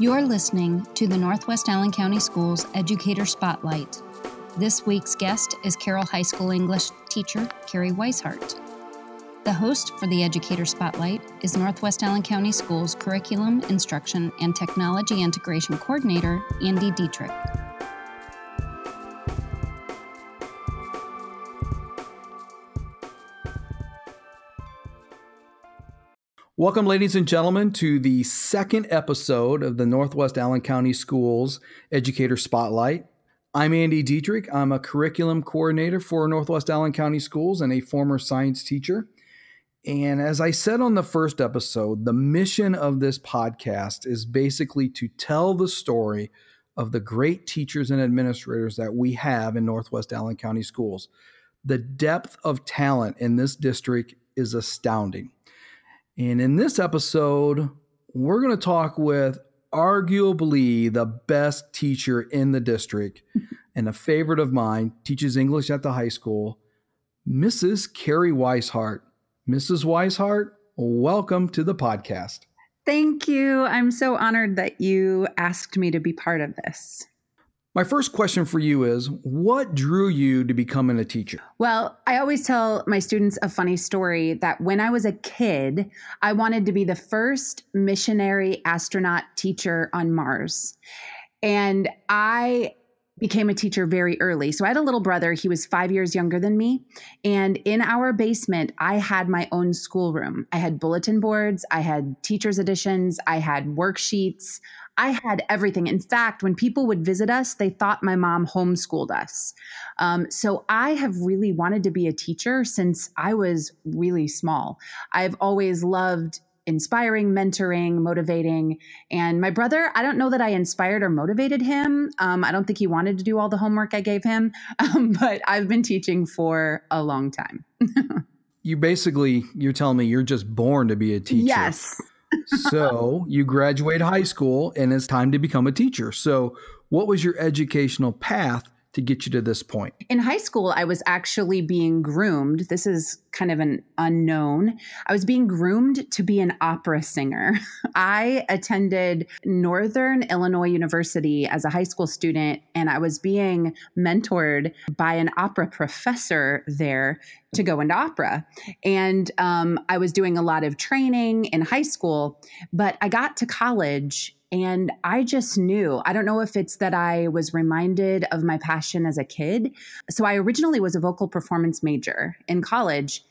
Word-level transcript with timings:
You're 0.00 0.22
listening 0.22 0.86
to 0.94 1.08
the 1.08 1.18
Northwest 1.18 1.68
Allen 1.68 1.90
County 1.90 2.20
Schools 2.20 2.68
Educator 2.72 3.26
Spotlight. 3.26 4.00
This 4.56 4.86
week's 4.86 5.16
guest 5.16 5.56
is 5.64 5.74
Carroll 5.74 6.06
High 6.06 6.22
School 6.22 6.52
English 6.52 6.90
teacher 7.10 7.48
Carrie 7.66 7.90
Weishart. 7.90 8.60
The 9.42 9.52
host 9.52 9.98
for 9.98 10.06
the 10.06 10.22
Educator 10.22 10.66
Spotlight 10.66 11.20
is 11.40 11.56
Northwest 11.56 12.04
Allen 12.04 12.22
County 12.22 12.52
Schools 12.52 12.94
Curriculum, 12.94 13.60
Instruction, 13.62 14.30
and 14.40 14.54
Technology 14.54 15.20
Integration 15.20 15.76
Coordinator 15.78 16.40
Andy 16.64 16.92
Dietrich. 16.92 17.32
Welcome, 26.60 26.86
ladies 26.86 27.14
and 27.14 27.28
gentlemen, 27.28 27.70
to 27.74 28.00
the 28.00 28.24
second 28.24 28.88
episode 28.90 29.62
of 29.62 29.76
the 29.76 29.86
Northwest 29.86 30.36
Allen 30.36 30.60
County 30.60 30.92
Schools 30.92 31.60
Educator 31.92 32.36
Spotlight. 32.36 33.06
I'm 33.54 33.72
Andy 33.72 34.02
Dietrich. 34.02 34.52
I'm 34.52 34.72
a 34.72 34.80
curriculum 34.80 35.44
coordinator 35.44 36.00
for 36.00 36.26
Northwest 36.26 36.68
Allen 36.68 36.92
County 36.92 37.20
Schools 37.20 37.60
and 37.60 37.72
a 37.72 37.78
former 37.78 38.18
science 38.18 38.64
teacher. 38.64 39.06
And 39.86 40.20
as 40.20 40.40
I 40.40 40.50
said 40.50 40.80
on 40.80 40.96
the 40.96 41.04
first 41.04 41.40
episode, 41.40 42.04
the 42.04 42.12
mission 42.12 42.74
of 42.74 42.98
this 42.98 43.20
podcast 43.20 44.04
is 44.04 44.24
basically 44.24 44.88
to 44.88 45.06
tell 45.06 45.54
the 45.54 45.68
story 45.68 46.32
of 46.76 46.90
the 46.90 46.98
great 46.98 47.46
teachers 47.46 47.92
and 47.92 48.00
administrators 48.00 48.74
that 48.78 48.94
we 48.94 49.12
have 49.12 49.54
in 49.54 49.64
Northwest 49.64 50.12
Allen 50.12 50.34
County 50.34 50.64
Schools. 50.64 51.06
The 51.64 51.78
depth 51.78 52.36
of 52.42 52.64
talent 52.64 53.18
in 53.20 53.36
this 53.36 53.54
district 53.54 54.16
is 54.34 54.54
astounding. 54.54 55.30
And 56.18 56.40
in 56.40 56.56
this 56.56 56.80
episode, 56.80 57.70
we're 58.12 58.40
going 58.40 58.56
to 58.56 58.60
talk 58.60 58.98
with 58.98 59.38
arguably 59.72 60.92
the 60.92 61.06
best 61.06 61.72
teacher 61.72 62.22
in 62.22 62.50
the 62.50 62.58
district 62.58 63.22
and 63.76 63.88
a 63.88 63.92
favorite 63.92 64.40
of 64.40 64.52
mine, 64.52 64.94
teaches 65.04 65.36
English 65.36 65.70
at 65.70 65.84
the 65.84 65.92
high 65.92 66.08
school, 66.08 66.58
Mrs. 67.28 67.92
Carrie 67.94 68.32
Weishart. 68.32 69.02
Mrs. 69.48 69.84
Weishart, 69.84 70.50
welcome 70.76 71.48
to 71.50 71.62
the 71.62 71.74
podcast. 71.74 72.40
Thank 72.84 73.28
you. 73.28 73.62
I'm 73.62 73.92
so 73.92 74.16
honored 74.16 74.56
that 74.56 74.80
you 74.80 75.28
asked 75.36 75.78
me 75.78 75.92
to 75.92 76.00
be 76.00 76.12
part 76.12 76.40
of 76.40 76.52
this. 76.64 77.06
My 77.78 77.84
first 77.84 78.12
question 78.12 78.44
for 78.44 78.58
you 78.58 78.82
is 78.82 79.08
what 79.22 79.72
drew 79.72 80.08
you 80.08 80.42
to 80.42 80.52
becoming 80.52 80.98
a 80.98 81.04
teacher? 81.04 81.38
Well, 81.58 81.96
I 82.08 82.18
always 82.18 82.44
tell 82.44 82.82
my 82.88 82.98
students 82.98 83.38
a 83.40 83.48
funny 83.48 83.76
story 83.76 84.34
that 84.34 84.60
when 84.60 84.80
I 84.80 84.90
was 84.90 85.04
a 85.04 85.12
kid, 85.12 85.88
I 86.20 86.32
wanted 86.32 86.66
to 86.66 86.72
be 86.72 86.82
the 86.82 86.96
first 86.96 87.62
missionary 87.74 88.62
astronaut 88.64 89.22
teacher 89.36 89.90
on 89.92 90.12
Mars. 90.12 90.76
And 91.40 91.88
I 92.08 92.74
became 93.20 93.48
a 93.48 93.54
teacher 93.54 93.86
very 93.86 94.20
early. 94.20 94.50
So 94.50 94.64
I 94.64 94.68
had 94.68 94.76
a 94.76 94.82
little 94.82 95.00
brother, 95.00 95.32
he 95.32 95.48
was 95.48 95.64
5 95.66 95.92
years 95.92 96.16
younger 96.16 96.38
than 96.38 96.56
me, 96.56 96.84
and 97.24 97.56
in 97.58 97.80
our 97.80 98.12
basement 98.12 98.72
I 98.78 98.98
had 98.98 99.28
my 99.28 99.48
own 99.50 99.72
schoolroom. 99.72 100.46
I 100.52 100.58
had 100.58 100.78
bulletin 100.80 101.18
boards, 101.18 101.64
I 101.72 101.80
had 101.80 102.20
teachers 102.22 102.58
editions, 102.60 103.18
I 103.26 103.38
had 103.38 103.66
worksheets, 103.66 104.60
I 104.98 105.10
had 105.24 105.44
everything. 105.48 105.86
In 105.86 106.00
fact, 106.00 106.42
when 106.42 106.54
people 106.54 106.86
would 106.88 107.04
visit 107.04 107.30
us, 107.30 107.54
they 107.54 107.70
thought 107.70 108.02
my 108.02 108.16
mom 108.16 108.46
homeschooled 108.46 109.10
us. 109.10 109.54
Um, 109.98 110.30
so 110.30 110.64
I 110.68 110.90
have 110.90 111.16
really 111.20 111.52
wanted 111.52 111.84
to 111.84 111.90
be 111.90 112.08
a 112.08 112.12
teacher 112.12 112.64
since 112.64 113.10
I 113.16 113.34
was 113.34 113.72
really 113.84 114.26
small. 114.26 114.78
I've 115.12 115.36
always 115.40 115.84
loved 115.84 116.40
inspiring, 116.66 117.30
mentoring, 117.30 117.94
motivating. 117.94 118.78
And 119.10 119.40
my 119.40 119.48
brother, 119.50 119.90
I 119.94 120.02
don't 120.02 120.18
know 120.18 120.28
that 120.28 120.42
I 120.42 120.48
inspired 120.48 121.02
or 121.02 121.08
motivated 121.08 121.62
him. 121.62 122.10
Um, 122.18 122.44
I 122.44 122.52
don't 122.52 122.66
think 122.66 122.78
he 122.78 122.86
wanted 122.86 123.16
to 123.18 123.24
do 123.24 123.38
all 123.38 123.48
the 123.48 123.56
homework 123.56 123.94
I 123.94 124.02
gave 124.02 124.22
him, 124.22 124.52
um, 124.80 125.12
but 125.12 125.40
I've 125.46 125.68
been 125.68 125.82
teaching 125.82 126.26
for 126.26 126.82
a 126.90 127.02
long 127.02 127.30
time. 127.30 127.64
you 128.62 128.76
basically, 128.76 129.44
you're 129.54 129.72
telling 129.72 129.96
me 129.96 130.04
you're 130.04 130.22
just 130.22 130.54
born 130.54 130.88
to 130.88 130.96
be 130.96 131.14
a 131.14 131.20
teacher. 131.20 131.46
Yes 131.46 132.02
so 132.46 133.24
you 133.28 133.44
graduate 133.44 134.00
high 134.00 134.22
school 134.22 134.72
and 134.76 134.92
it's 134.92 135.06
time 135.06 135.32
to 135.32 135.38
become 135.38 135.66
a 135.66 135.72
teacher. 135.72 136.12
So, 136.12 136.56
what 136.88 137.06
was 137.06 137.22
your 137.22 137.38
educational 137.38 138.12
path 138.12 138.70
to 138.94 139.02
get 139.02 139.26
you 139.26 139.32
to 139.32 139.42
this 139.42 139.62
point? 139.62 139.94
In 140.08 140.18
high 140.18 140.38
school, 140.38 140.72
I 140.74 140.84
was 140.84 141.02
actually 141.06 141.60
being 141.60 142.00
groomed. 142.00 142.60
This 142.70 142.86
is 142.86 143.18
kind 143.32 143.52
of 143.52 143.60
an 143.60 143.82
unknown. 143.98 144.78
I 145.06 145.12
was 145.12 145.24
being 145.24 145.46
groomed 145.46 146.10
to 146.10 146.22
be 146.22 146.40
an 146.40 146.54
opera 146.60 147.02
singer. 147.02 147.58
I 147.94 148.44
attended 148.48 149.28
Northern 149.44 150.22
Illinois 150.24 150.68
University 150.68 151.46
as 151.46 151.64
a 151.64 151.70
high 151.70 151.84
school 151.84 152.06
student, 152.06 152.62
and 152.74 152.88
I 152.88 152.98
was 152.98 153.18
being 153.18 153.74
mentored 153.96 154.72
by 154.96 155.14
an 155.14 155.30
opera 155.36 155.66
professor 155.66 156.64
there 156.66 157.20
to 157.54 157.62
go 157.62 157.80
into 157.80 157.94
opera. 157.94 158.46
And 158.84 159.30
um, 159.38 159.80
I 159.88 159.98
was 159.98 160.12
doing 160.12 160.36
a 160.36 160.42
lot 160.42 160.64
of 160.64 160.76
training 160.76 161.46
in 161.46 161.62
high 161.62 161.82
school, 161.82 162.40
but 162.72 162.98
I 163.00 163.08
got 163.08 163.36
to 163.38 163.46
college 163.46 164.36
and 164.50 164.92
I 165.04 165.24
just 165.24 165.58
knew, 165.58 166.00
I 166.06 166.12
don't 166.12 166.24
know 166.24 166.40
if 166.40 166.56
it's 166.56 166.76
that 166.76 166.94
I 166.94 167.28
was 167.28 167.52
reminded 167.52 168.24
of 168.32 168.42
my 168.42 168.58
passion 168.58 169.04
as 169.04 169.18
a 169.18 169.24
kid. 169.24 169.74
So 170.10 170.24
I 170.24 170.36
originally 170.36 170.80
was 170.80 170.94
a 170.94 171.00
vocal 171.00 171.28
performance 171.28 171.82
major 171.82 172.36
in 172.48 172.62
college. 172.62 173.24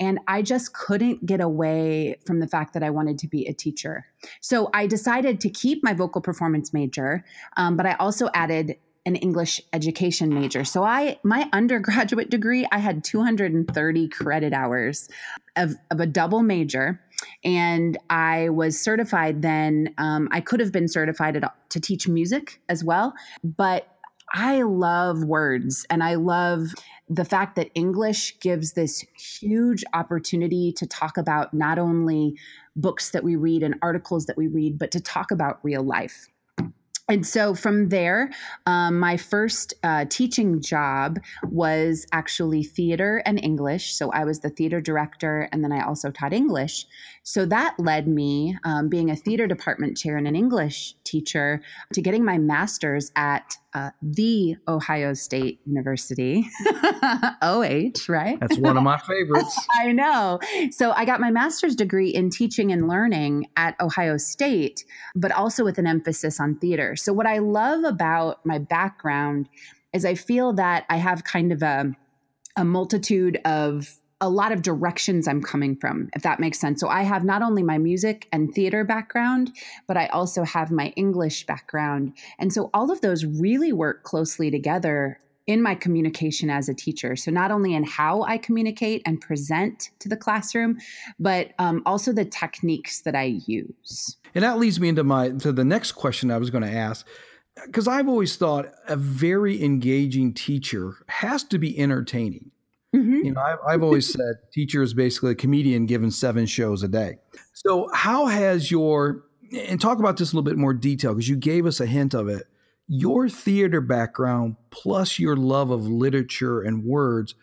And 0.00 0.18
I 0.26 0.40
just 0.40 0.72
couldn't 0.72 1.26
get 1.26 1.42
away 1.42 2.16
from 2.26 2.40
the 2.40 2.48
fact 2.48 2.72
that 2.72 2.82
I 2.82 2.88
wanted 2.88 3.18
to 3.18 3.28
be 3.28 3.46
a 3.46 3.52
teacher. 3.52 4.06
So 4.40 4.70
I 4.72 4.86
decided 4.86 5.38
to 5.40 5.50
keep 5.50 5.84
my 5.84 5.92
vocal 5.92 6.22
performance 6.22 6.72
major, 6.72 7.24
um, 7.58 7.76
but 7.76 7.84
I 7.84 7.92
also 7.94 8.30
added 8.32 8.76
an 9.04 9.16
English 9.16 9.60
education 9.72 10.32
major. 10.32 10.64
So 10.64 10.84
I 10.84 11.18
my 11.22 11.48
undergraduate 11.52 12.30
degree, 12.30 12.66
I 12.70 12.78
had 12.78 13.02
230 13.04 14.08
credit 14.08 14.52
hours 14.52 15.08
of, 15.56 15.74
of 15.90 16.00
a 16.00 16.06
double 16.06 16.42
major 16.42 17.00
and 17.44 17.98
I 18.10 18.48
was 18.50 18.80
certified 18.80 19.42
then. 19.42 19.94
Um, 19.98 20.28
I 20.30 20.40
could 20.40 20.60
have 20.60 20.72
been 20.72 20.88
certified 20.88 21.36
at, 21.36 21.54
to 21.70 21.80
teach 21.80 22.08
music 22.08 22.60
as 22.68 22.84
well, 22.84 23.14
but 23.42 23.88
I 24.34 24.62
love 24.62 25.24
words 25.24 25.84
and 25.90 26.02
I 26.02 26.14
love 26.14 26.68
the 27.08 27.24
fact 27.24 27.56
that 27.56 27.70
English 27.74 28.38
gives 28.40 28.72
this 28.72 29.04
huge 29.18 29.84
opportunity 29.92 30.72
to 30.72 30.86
talk 30.86 31.18
about 31.18 31.52
not 31.52 31.78
only 31.78 32.38
books 32.74 33.10
that 33.10 33.24
we 33.24 33.36
read 33.36 33.62
and 33.62 33.74
articles 33.82 34.24
that 34.26 34.38
we 34.38 34.46
read, 34.46 34.78
but 34.78 34.90
to 34.92 35.00
talk 35.00 35.30
about 35.30 35.58
real 35.62 35.82
life 35.82 36.28
and 37.08 37.26
so 37.26 37.54
from 37.54 37.88
there, 37.88 38.30
um, 38.66 38.98
my 38.98 39.16
first 39.16 39.74
uh, 39.82 40.04
teaching 40.08 40.60
job 40.60 41.18
was 41.50 42.06
actually 42.12 42.62
theater 42.62 43.22
and 43.26 43.42
English. 43.42 43.94
So 43.94 44.10
I 44.12 44.24
was 44.24 44.40
the 44.40 44.50
theater 44.50 44.80
director, 44.80 45.48
and 45.52 45.64
then 45.64 45.72
I 45.72 45.84
also 45.84 46.10
taught 46.10 46.32
English. 46.32 46.86
So 47.24 47.46
that 47.46 47.78
led 47.78 48.08
me, 48.08 48.56
um, 48.64 48.88
being 48.88 49.10
a 49.10 49.16
theater 49.16 49.46
department 49.46 49.96
chair 49.96 50.16
and 50.16 50.26
an 50.26 50.34
English 50.34 50.96
teacher, 51.04 51.62
to 51.92 52.02
getting 52.02 52.24
my 52.24 52.36
master's 52.36 53.12
at 53.14 53.56
uh, 53.74 53.90
the 54.02 54.56
Ohio 54.66 55.14
State 55.14 55.60
University, 55.64 56.48
OH, 57.42 57.92
right? 58.08 58.38
That's 58.40 58.58
one 58.58 58.76
of 58.76 58.82
my 58.82 58.98
favorites. 58.98 59.66
I 59.80 59.92
know. 59.92 60.40
So 60.72 60.92
I 60.92 61.04
got 61.04 61.20
my 61.20 61.30
master's 61.30 61.76
degree 61.76 62.10
in 62.10 62.28
teaching 62.28 62.72
and 62.72 62.88
learning 62.88 63.46
at 63.56 63.80
Ohio 63.80 64.16
State, 64.16 64.84
but 65.14 65.30
also 65.30 65.64
with 65.64 65.78
an 65.78 65.86
emphasis 65.86 66.40
on 66.40 66.56
theater. 66.56 66.96
So 66.96 67.12
what 67.12 67.26
I 67.26 67.38
love 67.38 67.84
about 67.84 68.44
my 68.44 68.58
background 68.58 69.48
is 69.92 70.04
I 70.04 70.16
feel 70.16 70.52
that 70.54 70.86
I 70.88 70.96
have 70.96 71.24
kind 71.24 71.52
of 71.52 71.62
a 71.62 71.94
a 72.56 72.64
multitude 72.64 73.38
of 73.46 73.96
a 74.22 74.30
lot 74.30 74.52
of 74.52 74.62
directions 74.62 75.26
I'm 75.26 75.42
coming 75.42 75.76
from, 75.76 76.08
if 76.14 76.22
that 76.22 76.38
makes 76.38 76.60
sense. 76.60 76.80
So 76.80 76.88
I 76.88 77.02
have 77.02 77.24
not 77.24 77.42
only 77.42 77.64
my 77.64 77.76
music 77.76 78.28
and 78.32 78.54
theater 78.54 78.84
background, 78.84 79.50
but 79.88 79.96
I 79.96 80.06
also 80.06 80.44
have 80.44 80.70
my 80.70 80.94
English 80.96 81.44
background. 81.44 82.16
And 82.38 82.52
so 82.52 82.70
all 82.72 82.92
of 82.92 83.00
those 83.00 83.24
really 83.24 83.72
work 83.72 84.04
closely 84.04 84.48
together 84.48 85.18
in 85.48 85.60
my 85.60 85.74
communication 85.74 86.50
as 86.50 86.68
a 86.68 86.74
teacher. 86.74 87.16
So 87.16 87.32
not 87.32 87.50
only 87.50 87.74
in 87.74 87.82
how 87.82 88.22
I 88.22 88.38
communicate 88.38 89.02
and 89.04 89.20
present 89.20 89.90
to 89.98 90.08
the 90.08 90.16
classroom, 90.16 90.78
but 91.18 91.50
um, 91.58 91.82
also 91.84 92.12
the 92.12 92.24
techniques 92.24 93.00
that 93.00 93.16
I 93.16 93.40
use. 93.44 94.18
And 94.36 94.44
that 94.44 94.58
leads 94.58 94.78
me 94.78 94.88
into 94.88 95.02
my 95.02 95.30
to 95.30 95.50
the 95.50 95.64
next 95.64 95.92
question 95.92 96.30
I 96.30 96.38
was 96.38 96.50
going 96.50 96.62
to 96.62 96.70
ask 96.70 97.04
because 97.66 97.88
I've 97.88 98.08
always 98.08 98.36
thought 98.36 98.72
a 98.86 98.94
very 98.94 99.62
engaging 99.64 100.32
teacher 100.32 101.04
has 101.08 101.42
to 101.44 101.58
be 101.58 101.76
entertaining. 101.76 102.51
Mm-hmm. 102.94 103.24
You 103.24 103.32
know, 103.32 103.40
I've, 103.40 103.58
I've 103.66 103.82
always 103.82 104.12
said 104.12 104.34
teacher 104.52 104.82
is 104.82 104.92
basically 104.92 105.32
a 105.32 105.34
comedian 105.34 105.86
given 105.86 106.10
seven 106.10 106.46
shows 106.46 106.82
a 106.82 106.88
day. 106.88 107.18
So, 107.54 107.88
how 107.92 108.26
has 108.26 108.70
your 108.70 109.24
and 109.52 109.80
talk 109.80 109.98
about 109.98 110.16
this 110.16 110.32
a 110.32 110.36
little 110.36 110.50
bit 110.50 110.56
more 110.56 110.74
detail 110.74 111.14
because 111.14 111.28
you 111.28 111.36
gave 111.36 111.66
us 111.66 111.80
a 111.80 111.86
hint 111.86 112.14
of 112.14 112.28
it. 112.28 112.46
Your 112.88 113.28
theater 113.28 113.80
background 113.80 114.56
plus 114.70 115.18
your 115.18 115.36
love 115.36 115.70
of 115.70 115.86
literature 115.86 116.60
and 116.60 116.84
words 116.84 117.34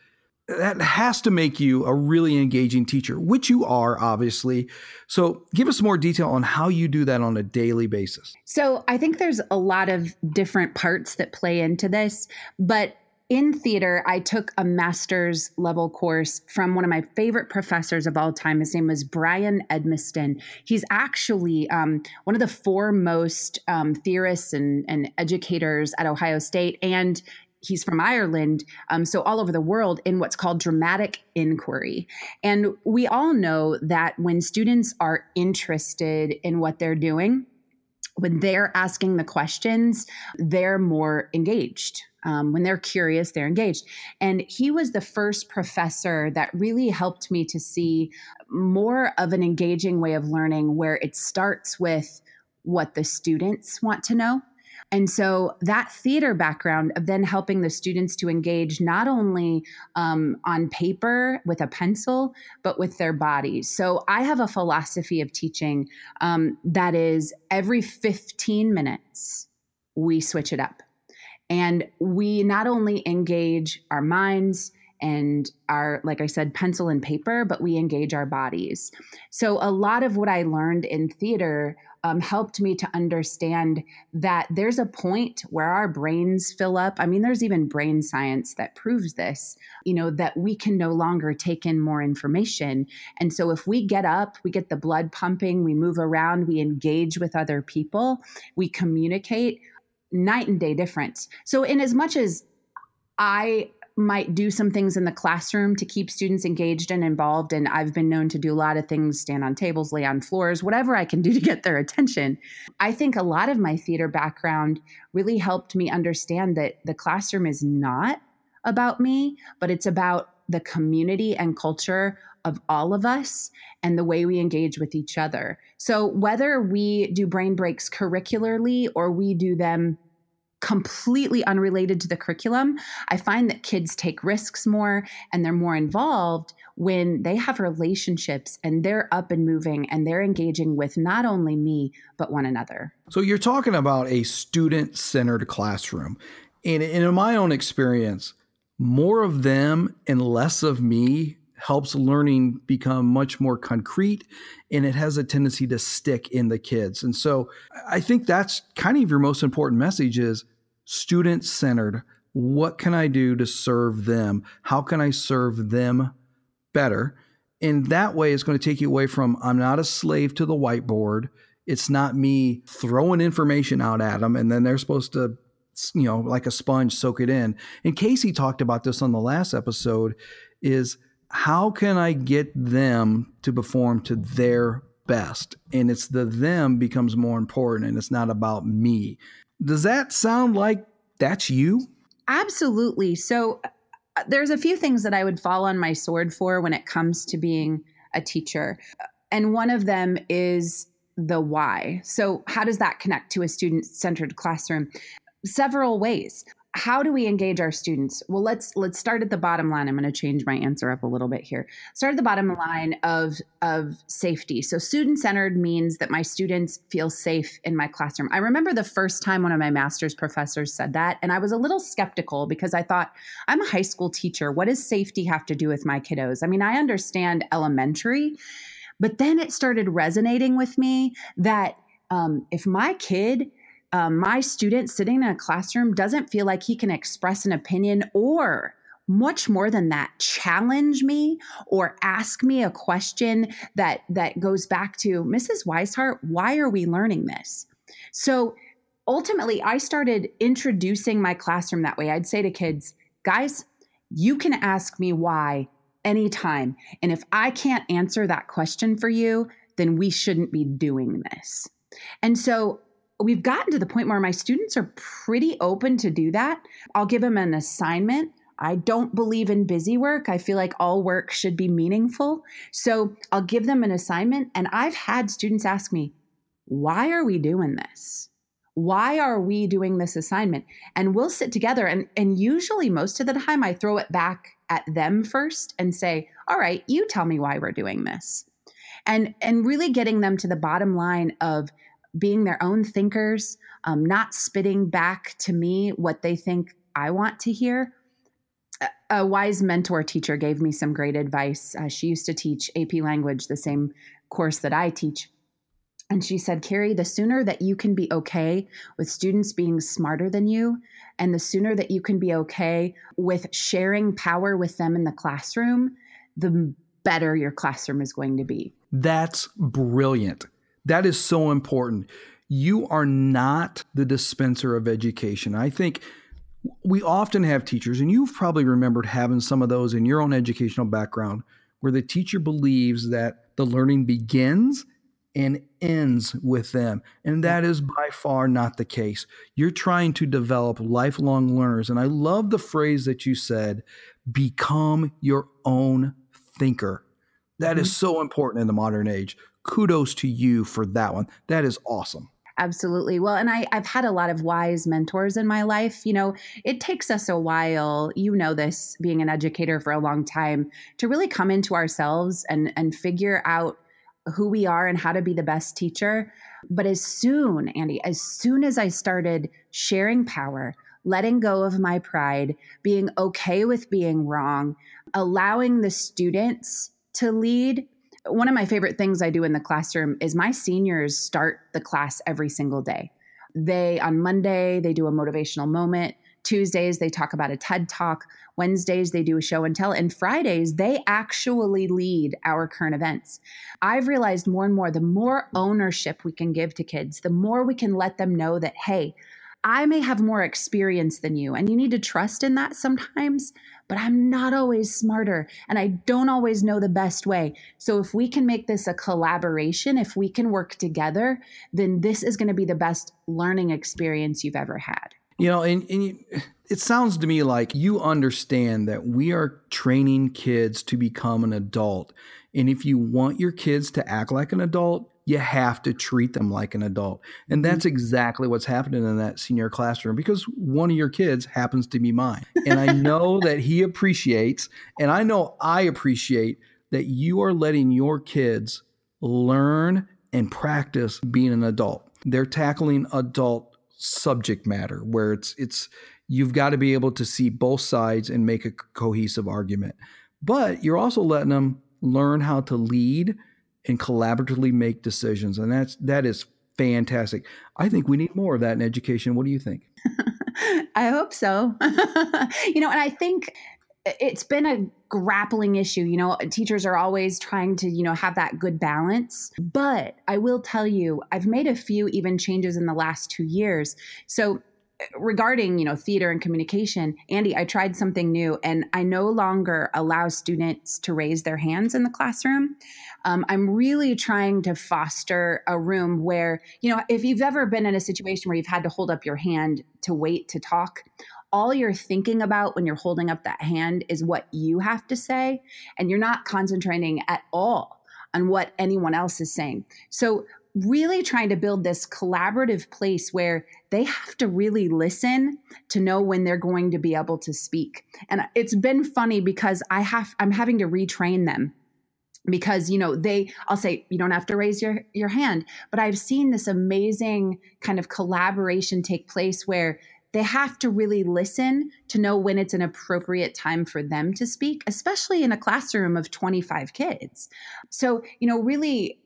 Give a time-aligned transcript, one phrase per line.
[0.47, 4.67] that has to make you a really engaging teacher, which you are, obviously.
[5.07, 8.33] So, give us more detail on how you do that on a daily basis.
[8.45, 12.97] So, I think there's a lot of different parts that play into this, but
[13.29, 18.17] in theater, I took a master's level course from one of my favorite professors of
[18.17, 18.59] all time.
[18.59, 20.41] His name was Brian Edmiston.
[20.65, 26.79] He's actually um, one of the foremost um, theorists and, and educators at Ohio State
[26.81, 27.21] and
[27.61, 32.07] he's from Ireland, um, so all over the world in what's called dramatic inquiry.
[32.41, 37.45] And we all know that when students are interested in what they're doing,
[38.15, 42.03] when they're asking the questions, they're more engaged.
[42.23, 43.85] Um, when they're curious, they're engaged.
[44.19, 48.11] And he was the first professor that really helped me to see
[48.49, 52.21] more of an engaging way of learning where it starts with
[52.63, 54.41] what the students want to know
[54.91, 59.63] and so that theater background of then helping the students to engage not only
[59.95, 62.33] um, on paper with a pencil,
[62.63, 63.69] but with their bodies.
[63.69, 65.87] So I have a philosophy of teaching
[66.21, 69.47] um, that is every 15 minutes,
[69.95, 70.81] we switch it up.
[71.49, 77.45] And we not only engage our minds, and our, like I said, pencil and paper,
[77.45, 78.91] but we engage our bodies.
[79.29, 84.47] So, a lot of what I learned in theater um, helped me to understand that
[84.49, 86.95] there's a point where our brains fill up.
[86.97, 90.91] I mean, there's even brain science that proves this, you know, that we can no
[90.91, 92.87] longer take in more information.
[93.17, 96.61] And so if we get up, we get the blood pumping, we move around, we
[96.61, 98.21] engage with other people,
[98.55, 99.61] we communicate,
[100.11, 101.27] night and day difference.
[101.45, 102.43] So, in as much as
[103.17, 107.51] I might do some things in the classroom to keep students engaged and involved.
[107.51, 110.21] And I've been known to do a lot of things stand on tables, lay on
[110.21, 112.37] floors, whatever I can do to get their attention.
[112.79, 114.79] I think a lot of my theater background
[115.11, 118.21] really helped me understand that the classroom is not
[118.63, 123.51] about me, but it's about the community and culture of all of us
[123.83, 125.59] and the way we engage with each other.
[125.77, 129.97] So, whether we do brain breaks curricularly or we do them
[130.61, 132.77] completely unrelated to the curriculum,
[133.07, 138.59] I find that kids take risks more and they're more involved when they have relationships
[138.63, 142.93] and they're up and moving and they're engaging with not only me, but one another.
[143.09, 146.17] So you're talking about a student centered classroom.
[146.65, 148.33] And in my own experience,
[148.77, 154.23] more of them and less of me helps learning become much more concrete
[154.71, 157.03] and it has a tendency to stick in the kids.
[157.03, 157.49] And so
[157.87, 160.45] I think that's kind of your most important message is
[160.85, 162.03] student centered.
[162.33, 164.43] What can I do to serve them?
[164.63, 166.13] How can I serve them
[166.73, 167.15] better?
[167.61, 170.45] And that way it's going to take you away from I'm not a slave to
[170.45, 171.29] the whiteboard.
[171.67, 175.37] It's not me throwing information out at them and then they're supposed to
[175.93, 177.57] you know like a sponge soak it in.
[177.83, 180.15] And Casey talked about this on the last episode
[180.61, 180.97] is
[181.31, 185.55] how can I get them to perform to their best?
[185.71, 189.17] And it's the them becomes more important and it's not about me.
[189.63, 190.85] Does that sound like
[191.19, 191.87] that's you?
[192.27, 193.15] Absolutely.
[193.15, 196.73] So uh, there's a few things that I would fall on my sword for when
[196.73, 197.83] it comes to being
[198.13, 198.79] a teacher.
[199.31, 200.87] And one of them is
[201.17, 202.01] the why.
[202.03, 204.89] So, how does that connect to a student centered classroom?
[205.45, 208.21] Several ways how do we engage our students?
[208.27, 209.87] Well let's let's start at the bottom line.
[209.87, 211.67] I'm going to change my answer up a little bit here.
[211.95, 214.61] Start at the bottom line of of safety.
[214.61, 218.29] So student centered means that my students feel safe in my classroom.
[218.31, 221.51] I remember the first time one of my master's professors said that and i was
[221.51, 223.11] a little skeptical because i thought
[223.47, 224.51] i'm a high school teacher.
[224.51, 226.43] What does safety have to do with my kiddos?
[226.43, 228.35] I mean i understand elementary
[228.99, 231.77] but then it started resonating with me that
[232.11, 233.51] um, if my kid
[233.91, 238.03] um, my student sitting in a classroom doesn't feel like he can express an opinion
[238.13, 238.75] or
[239.07, 244.97] much more than that challenge me or ask me a question that that goes back
[244.97, 247.65] to mrs weishart why are we learning this?
[248.11, 248.55] So
[249.07, 252.11] ultimately i started introducing my classroom that way.
[252.11, 252.93] I'd say to kids
[253.23, 253.65] guys
[254.11, 255.67] you can ask me why
[256.05, 261.23] anytime and if i can't answer that question for you then we shouldn't be doing
[261.31, 261.67] this.
[262.21, 262.81] And so
[263.19, 266.61] we've gotten to the point where my students are pretty open to do that.
[266.95, 268.31] I'll give them an assignment.
[268.57, 270.27] I don't believe in busy work.
[270.27, 272.43] I feel like all work should be meaningful.
[272.71, 274.49] So I'll give them an assignment.
[274.53, 276.13] And I've had students ask me,
[276.65, 278.29] why are we doing this?
[278.75, 280.65] Why are we doing this assignment?
[280.95, 281.85] And we'll sit together.
[281.85, 285.93] And, and usually, most of the time, I throw it back at them first and
[285.93, 288.45] say, all right, you tell me why we're doing this.
[289.05, 291.69] And, and really getting them to the bottom line of
[292.17, 297.39] being their own thinkers, um, not spitting back to me what they think I want
[297.41, 297.93] to hear.
[299.09, 301.75] A wise mentor teacher gave me some great advice.
[301.75, 303.93] Uh, she used to teach AP language, the same
[304.29, 305.29] course that I teach.
[306.11, 310.29] And she said, Carrie, the sooner that you can be okay with students being smarter
[310.29, 310.79] than you,
[311.19, 315.11] and the sooner that you can be okay with sharing power with them in the
[315.11, 315.95] classroom,
[316.35, 316.73] the
[317.03, 318.73] better your classroom is going to be.
[318.91, 320.45] That's brilliant.
[320.89, 322.09] That is so important.
[322.47, 325.53] You are not the dispenser of education.
[325.53, 326.01] I think
[326.83, 330.33] we often have teachers, and you've probably remembered having some of those in your own
[330.33, 331.43] educational background,
[331.79, 334.87] where the teacher believes that the learning begins
[335.35, 337.03] and ends with them.
[337.23, 339.27] And that is by far not the case.
[339.53, 341.91] You're trying to develop lifelong learners.
[341.91, 343.83] And I love the phrase that you said
[344.29, 346.15] become your own
[346.57, 347.05] thinker.
[347.59, 347.81] That mm-hmm.
[347.95, 349.37] so important in the modern age.
[349.69, 351.27] Kudos to you for that one.
[351.47, 352.29] That is awesome.
[352.57, 353.19] Absolutely.
[353.19, 356.05] Well, and I, I've had a lot of wise mentors in my life.
[356.05, 356.35] You know,
[356.65, 360.69] it takes us a while, you know, this being an educator for a long time,
[360.97, 363.77] to really come into ourselves and, and figure out
[364.35, 366.33] who we are and how to be the best teacher.
[366.69, 370.73] But as soon, Andy, as soon as I started sharing power,
[371.05, 374.75] letting go of my pride, being okay with being wrong,
[375.13, 377.87] allowing the students to lead.
[378.25, 381.81] One of my favorite things I do in the classroom is my seniors start the
[381.81, 383.11] class every single day.
[383.55, 386.15] They, on Monday, they do a motivational moment.
[386.43, 388.25] Tuesdays, they talk about a TED talk.
[388.55, 389.91] Wednesdays, they do a show and tell.
[389.91, 393.39] And Fridays, they actually lead our current events.
[393.81, 397.63] I've realized more and more the more ownership we can give to kids, the more
[397.63, 399.15] we can let them know that, hey,
[399.63, 403.51] I may have more experience than you, and you need to trust in that sometimes,
[403.87, 407.55] but I'm not always smarter and I don't always know the best way.
[407.77, 411.41] So, if we can make this a collaboration, if we can work together,
[411.73, 415.15] then this is going to be the best learning experience you've ever had.
[415.37, 416.19] You know, and, and you,
[416.69, 421.53] it sounds to me like you understand that we are training kids to become an
[421.53, 422.13] adult.
[422.53, 426.33] And if you want your kids to act like an adult, you have to treat
[426.33, 427.21] them like an adult.
[427.51, 427.89] And that's mm-hmm.
[427.89, 432.11] exactly what's happening in that senior classroom because one of your kids happens to be
[432.11, 432.43] mine.
[432.65, 434.69] And I know that he appreciates,
[434.99, 436.57] and I know I appreciate
[436.89, 438.81] that you are letting your kids
[439.21, 442.09] learn and practice being an adult.
[442.25, 445.89] They're tackling adult subject matter where it's it's
[446.27, 449.93] you've got to be able to see both sides and make a cohesive argument.
[450.41, 453.35] But you're also letting them learn how to lead
[453.89, 455.57] and collaboratively make decisions.
[455.57, 456.45] And that's that is
[456.77, 457.45] fantastic.
[457.75, 459.35] I think we need more of that in education.
[459.35, 459.89] What do you think?
[460.95, 461.75] I hope so.
[462.67, 463.53] you know, and I think
[464.05, 466.01] it's been a grappling issue.
[466.01, 469.51] You know, teachers are always trying to, you know, have that good balance.
[469.59, 473.43] But I will tell you, I've made a few even changes in the last two
[473.43, 473.95] years.
[474.27, 474.61] So
[475.15, 479.89] regarding you know theater and communication andy i tried something new and i no longer
[479.93, 482.75] allow students to raise their hands in the classroom.
[483.25, 487.85] Um, i'm really trying to foster a room where you know if you've ever been
[487.85, 491.03] in a situation where you've had to hold up your hand to wait to talk
[491.51, 495.15] all you're thinking about when you're holding up that hand is what you have to
[495.15, 495.61] say
[495.97, 497.99] and you're not concentrating at all
[498.33, 499.85] on what anyone else is saying.
[500.09, 500.45] So
[500.75, 505.57] really trying to build this collaborative place where they have to really listen
[505.89, 508.05] to know when they're going to be able to speak.
[508.29, 511.73] And it's been funny because I have I'm having to retrain them
[512.45, 515.99] because you know they I'll say you don't have to raise your your hand, but
[515.99, 519.99] I've seen this amazing kind of collaboration take place where
[520.31, 524.45] they have to really listen to know when it's an appropriate time for them to
[524.45, 527.49] speak, especially in a classroom of 25 kids.
[527.89, 529.19] So, you know, really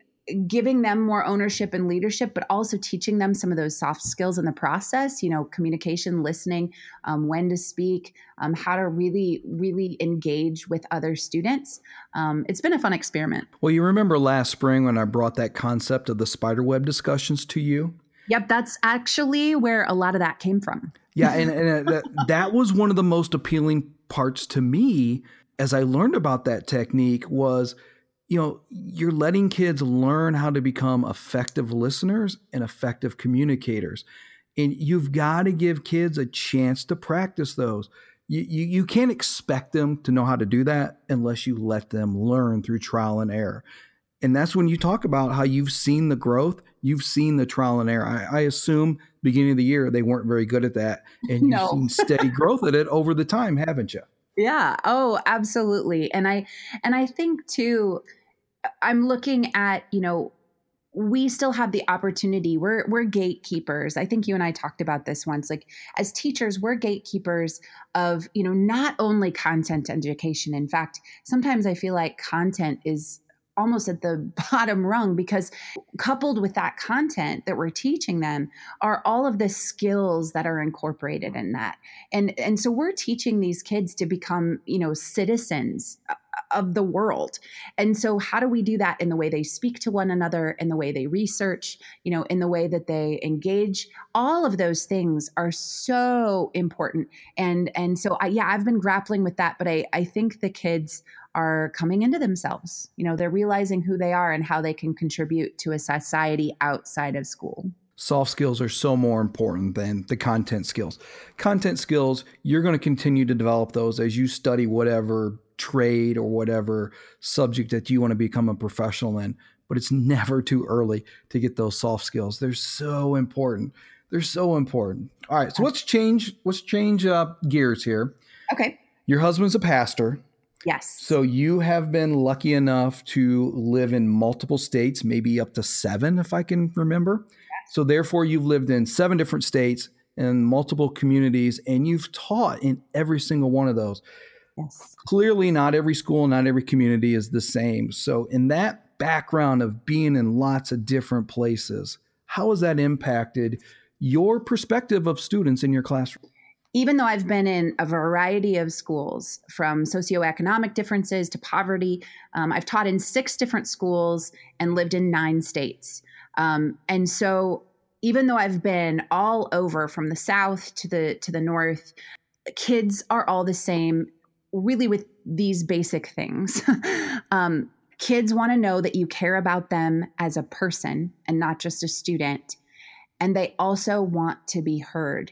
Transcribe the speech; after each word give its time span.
giving 0.48 0.82
them 0.82 1.02
more 1.02 1.26
ownership 1.26 1.74
and 1.74 1.88
leadership, 1.88 2.34
but 2.34 2.46
also 2.50 2.78
teaching 2.78 3.18
them 3.18 3.34
some 3.34 3.52
of 3.52 3.58
those 3.58 3.78
soft 3.78 4.02
skills 4.02 4.38
in 4.38 4.46
the 4.46 4.54
process, 4.54 5.22
you 5.22 5.30
know, 5.30 5.44
communication, 5.46 6.24
listening, 6.24 6.74
um, 7.04 7.28
when 7.28 7.50
to 7.50 7.58
speak, 7.58 8.14
um, 8.38 8.54
how 8.54 8.78
to 8.78 8.88
really, 8.88 9.42
really 9.46 9.98
engage 10.00 10.68
with 10.70 10.86
other 10.92 11.16
students. 11.16 11.82
Um, 12.14 12.46
it's 12.48 12.62
been 12.62 12.72
a 12.72 12.80
fun 12.80 12.94
experiment. 12.94 13.48
Well, 13.60 13.72
you 13.72 13.84
remember 13.84 14.18
last 14.18 14.52
spring 14.52 14.86
when 14.86 14.98
I 14.98 15.04
brought 15.04 15.36
that 15.36 15.54
concept 15.54 16.08
of 16.08 16.20
the 16.20 16.26
spiderweb 16.26 16.86
discussions 16.86 17.46
to 17.48 17.60
you? 17.60 17.94
Yep, 18.30 18.48
that's 18.48 18.78
actually 18.82 19.56
where 19.56 19.84
a 19.84 19.94
lot 19.94 20.16
of 20.16 20.20
that 20.20 20.40
came 20.40 20.62
from. 20.62 20.94
Yeah, 21.16 21.34
and, 21.34 21.52
and 21.52 21.90
uh, 21.90 21.92
that, 21.92 22.04
that 22.28 22.54
was 22.54 22.72
one 22.72 22.90
of 22.90 22.96
the 22.96 23.04
most 23.04 23.34
appealing 23.34 23.92
parts 24.08 24.48
to 24.48 24.62
me 24.62 25.24
as 25.60 25.74
I 25.74 25.84
learned 25.84 26.16
about 26.16 26.46
that 26.46 26.66
technique 26.66 27.30
was– 27.30 27.76
you 28.34 28.40
know, 28.40 28.62
you're 28.72 29.12
letting 29.12 29.48
kids 29.48 29.84
learn 29.84 30.34
how 30.34 30.50
to 30.50 30.60
become 30.60 31.06
effective 31.06 31.72
listeners 31.72 32.38
and 32.52 32.64
effective 32.64 33.16
communicators. 33.16 34.06
And 34.58 34.74
you've 34.74 35.12
got 35.12 35.44
to 35.44 35.52
give 35.52 35.84
kids 35.84 36.18
a 36.18 36.26
chance 36.26 36.84
to 36.86 36.96
practice 36.96 37.54
those. 37.54 37.92
You, 38.28 38.42
you, 38.42 38.66
you 38.66 38.86
can't 38.88 39.12
expect 39.12 39.72
them 39.72 40.02
to 40.02 40.12
know 40.12 40.26
how 40.26 40.36
to 40.36 40.48
do 40.48 40.64
that 40.64 41.02
unless 41.10 41.46
you 41.46 41.56
let 41.56 41.92
them 41.92 42.20
learn 42.20 42.64
through 42.64 42.80
trial 42.80 43.20
and 43.20 43.32
error. 43.32 43.64
And 44.24 44.36
that's 44.36 44.56
when 44.56 44.68
you 44.68 44.78
talk 44.78 45.06
about 45.06 45.34
how 45.34 45.44
you've 45.44 45.72
seen 45.72 46.10
the 46.10 46.16
growth, 46.16 46.60
you've 46.82 47.04
seen 47.04 47.38
the 47.38 47.46
trial 47.46 47.82
and 47.82 47.90
error. 47.90 48.08
I, 48.08 48.40
I 48.40 48.42
assume 48.42 48.98
beginning 49.22 49.52
of 49.52 49.58
the 49.58 49.64
year 49.64 49.92
they 49.92 50.02
weren't 50.02 50.26
very 50.26 50.48
good 50.48 50.66
at 50.66 50.74
that, 50.74 51.04
and 51.30 51.42
you've 51.42 51.50
no. 51.50 51.70
seen 51.70 51.88
steady 51.88 52.30
growth 52.36 52.64
at 52.66 52.74
it 52.74 52.88
over 52.88 53.14
the 53.14 53.26
time, 53.26 53.58
haven't 53.58 53.94
you? 53.94 54.02
Yeah. 54.36 54.76
Oh, 54.84 55.20
absolutely. 55.26 56.12
And 56.12 56.28
I 56.28 56.48
and 56.84 56.96
I 56.96 57.06
think 57.06 57.46
too 57.46 58.02
I'm 58.82 59.08
looking 59.08 59.54
at, 59.56 59.84
you 59.92 60.02
know, 60.02 60.32
we 60.96 61.28
still 61.28 61.52
have 61.54 61.72
the 61.72 61.84
opportunity. 61.88 62.58
We're 62.58 62.86
we're 62.88 63.04
gatekeepers. 63.04 63.98
I 63.98 64.06
think 64.06 64.28
you 64.28 64.36
and 64.36 64.44
i 64.44 64.52
talked 64.52 64.80
about 64.80 65.06
this 65.06 65.26
once. 65.26 65.50
Like 65.50 65.66
as 65.98 66.12
teachers 66.12 66.60
we're 66.60 66.76
gatekeepers 66.76 67.60
of 67.96 68.28
you 68.36 68.44
know 68.44 68.54
not 68.54 68.96
only 69.00 69.32
content 69.32 69.90
education. 69.90 70.54
In 70.54 70.68
fact 70.68 71.02
sometimes 71.24 71.66
i 71.66 71.74
feel 71.74 71.96
like 71.96 72.18
content 72.18 72.80
is 72.86 73.22
almost 73.58 73.88
at 73.88 74.02
the 74.02 74.32
bottom 74.52 74.86
rung 74.86 75.16
because 75.16 75.52
coupled 75.98 76.42
with 76.42 76.54
that 76.54 76.78
content 76.78 77.46
that 77.46 77.58
we're 77.58 77.70
teaching 77.70 78.20
them 78.20 78.50
are 78.82 79.02
all 79.06 79.26
of 79.26 79.40
the 79.40 79.50
skills 79.50 80.32
that 80.34 80.46
are 80.46 80.62
incorporated 80.62 81.36
in 81.36 81.54
that. 81.54 81.78
And 82.12 82.38
and 82.40 82.60
so 82.60 82.72
we're 82.72 82.92
teaching 82.92 83.40
these 83.40 83.64
kids 83.64 83.96
to 83.96 84.06
become 84.06 84.60
you 84.66 84.80
know 84.80 84.94
citizens 84.94 85.98
of 86.52 86.74
the 86.74 86.84
world. 86.84 87.40
And 87.78 87.98
so 87.98 88.20
how 88.20 88.40
do 88.40 88.48
we 88.48 88.62
do 88.62 88.78
that 88.78 89.00
in 89.00 89.10
the 89.10 89.16
way 89.16 89.30
they 89.30 89.44
speak 89.44 89.80
to 89.80 89.92
one 89.92 90.12
another, 90.12 90.52
in 90.60 90.70
the 90.70 90.76
way 90.76 90.92
they 90.92 91.08
research, 91.08 91.78
you 92.04 92.12
know, 92.12 92.24
in 92.24 92.40
the 92.40 92.48
way 92.48 92.68
that 92.68 92.88
they 92.88 93.20
engage? 93.24 93.88
All 94.16 94.46
of 94.46 94.58
those 94.58 94.86
things 94.86 95.30
are 95.38 95.52
so 95.52 96.52
important. 96.54 97.08
And 97.38 97.72
and 97.76 97.98
so 97.98 98.18
I 98.22 98.28
yeah, 98.28 98.48
I've 98.48 98.66
been 98.66 98.80
grappling 98.80 99.24
with 99.24 99.38
that, 99.38 99.58
but 99.58 99.68
I 99.68 99.86
I 99.94 100.04
think 100.04 100.40
the 100.40 100.50
kids 100.50 101.04
are 101.36 101.72
coming 101.76 102.04
into 102.04 102.20
themselves. 102.20 102.90
You 102.96 103.06
know, 103.06 103.16
they're 103.16 103.30
realizing 103.30 103.82
who 103.82 103.98
they 103.98 104.14
are 104.14 104.32
and 104.32 104.44
how 104.44 104.62
they 104.62 104.74
can 104.74 104.94
contribute 104.94 105.58
to 105.60 105.72
a 105.72 105.80
society 105.80 106.56
outside 106.62 107.16
of 107.16 107.26
school 107.26 107.72
soft 107.96 108.32
skills 108.32 108.60
are 108.60 108.70
so 108.70 108.98
more 108.98 109.22
important 109.22 109.76
than 109.76 110.04
the 110.10 110.18
content 110.18 110.66
skills. 110.66 111.00
Content 111.38 111.80
skills, 111.80 112.26
you're 112.42 112.62
going 112.62 112.74
to 112.74 112.80
continue 112.80 113.24
to 113.24 113.36
develop 113.36 113.72
those 113.72 114.00
as 114.00 114.18
you 114.18 114.28
study 114.28 114.68
whatever 114.68 115.40
trade 115.64 116.18
or 116.18 116.30
whatever 116.30 116.92
subject 117.22 117.72
that 117.72 117.90
you 117.90 118.02
want 118.02 118.12
to 118.12 118.16
become 118.16 118.50
a 118.50 118.56
professional 118.56 119.18
in. 119.20 119.38
But 119.70 119.78
it's 119.78 119.92
never 119.92 120.42
too 120.42 120.66
early 120.66 121.06
to 121.30 121.40
get 121.40 121.56
those 121.56 121.80
soft 121.80 122.04
skills. 122.04 122.38
They're 122.38 122.54
so 122.54 123.16
important. 123.16 123.74
They're 124.10 124.22
so 124.22 124.58
important. 124.58 125.10
All 125.30 125.38
right, 125.38 125.56
so 125.56 125.64
let's 125.64 125.82
change. 125.82 126.36
Let's 126.44 126.62
change 126.62 127.06
uh, 127.06 127.34
gears 127.48 127.84
here. 127.84 128.14
Okay. 128.52 128.78
Your 129.06 129.22
husband's 129.22 129.56
a 129.56 129.60
pastor. 129.60 130.20
Yes. 130.66 131.00
So 131.02 131.22
you 131.22 131.60
have 131.60 131.92
been 131.92 132.14
lucky 132.14 132.54
enough 132.54 133.04
to 133.06 133.52
live 133.56 133.94
in 133.94 134.08
multiple 134.08 134.58
states, 134.58 135.04
maybe 135.04 135.40
up 135.40 135.54
to 135.56 135.64
seven, 135.64 136.20
if 136.20 136.34
I 136.34 136.44
can 136.44 136.72
remember. 136.76 137.26
Yes. 137.30 137.74
So 137.74 137.84
therefore, 137.84 138.26
you've 138.26 138.46
lived 138.46 138.70
in 138.70 138.86
seven 138.86 139.18
different 139.18 139.46
states 139.46 139.90
and 140.16 140.46
multiple 140.46 140.90
communities, 140.90 141.60
and 141.66 141.88
you've 141.88 142.12
taught 142.12 142.62
in 142.62 142.82
every 142.94 143.20
single 143.20 143.50
one 143.50 143.68
of 143.68 143.76
those. 143.76 144.02
Yes. 144.58 144.96
Clearly, 145.08 145.52
not 145.52 145.74
every 145.74 145.96
school, 145.96 146.28
not 146.28 146.48
every 146.48 146.64
community 146.64 147.16
is 147.16 147.30
the 147.30 147.42
same. 147.42 147.92
So, 147.92 148.26
in 148.26 148.50
that 148.50 148.98
background 148.98 149.62
of 149.62 149.86
being 149.86 150.16
in 150.16 150.38
lots 150.38 150.72
of 150.72 150.86
different 150.86 151.28
places, 151.28 151.98
how 152.26 152.52
has 152.52 152.60
that 152.60 152.80
impacted 152.80 153.62
your 154.00 154.40
perspective 154.40 155.08
of 155.08 155.20
students 155.20 155.64
in 155.64 155.74
your 155.74 155.84
classroom? 155.84 156.30
Even 156.76 156.98
though 156.98 157.06
I've 157.06 157.28
been 157.28 157.46
in 157.46 157.76
a 157.78 157.86
variety 157.86 158.58
of 158.58 158.74
schools, 158.74 159.40
from 159.52 159.84
socioeconomic 159.84 160.74
differences 160.74 161.30
to 161.30 161.38
poverty, 161.38 162.04
um, 162.34 162.52
I've 162.52 162.66
taught 162.66 162.88
in 162.88 163.00
six 163.00 163.38
different 163.38 163.68
schools 163.68 164.32
and 164.60 164.74
lived 164.74 164.96
in 164.96 165.12
nine 165.12 165.42
states. 165.42 166.02
Um, 166.38 166.80
and 166.90 167.10
so, 167.10 167.64
even 168.02 168.28
though 168.28 168.38
I've 168.38 168.62
been 168.62 169.04
all 169.10 169.50
over 169.52 169.88
from 169.88 170.10
the 170.10 170.16
south 170.16 170.74
to 170.76 170.88
the 170.88 171.16
to 171.22 171.32
the 171.32 171.42
north, 171.42 171.94
kids 172.56 173.04
are 173.10 173.28
all 173.28 173.44
the 173.44 173.54
same 173.54 174.08
really 174.54 174.88
with 174.88 175.06
these 175.26 175.64
basic 175.64 176.08
things. 176.08 176.62
um, 177.32 177.70
kids 177.98 178.34
want 178.34 178.52
to 178.52 178.58
know 178.58 178.80
that 178.80 178.96
you 178.96 179.08
care 179.08 179.36
about 179.36 179.70
them 179.70 180.06
as 180.20 180.38
a 180.38 180.44
person 180.44 181.12
and 181.28 181.40
not 181.40 181.60
just 181.60 181.84
a 181.84 181.88
student. 181.88 182.56
And 183.20 183.36
they 183.36 183.56
also 183.58 184.02
want 184.02 184.48
to 184.50 184.62
be 184.62 184.80
heard. 184.80 185.32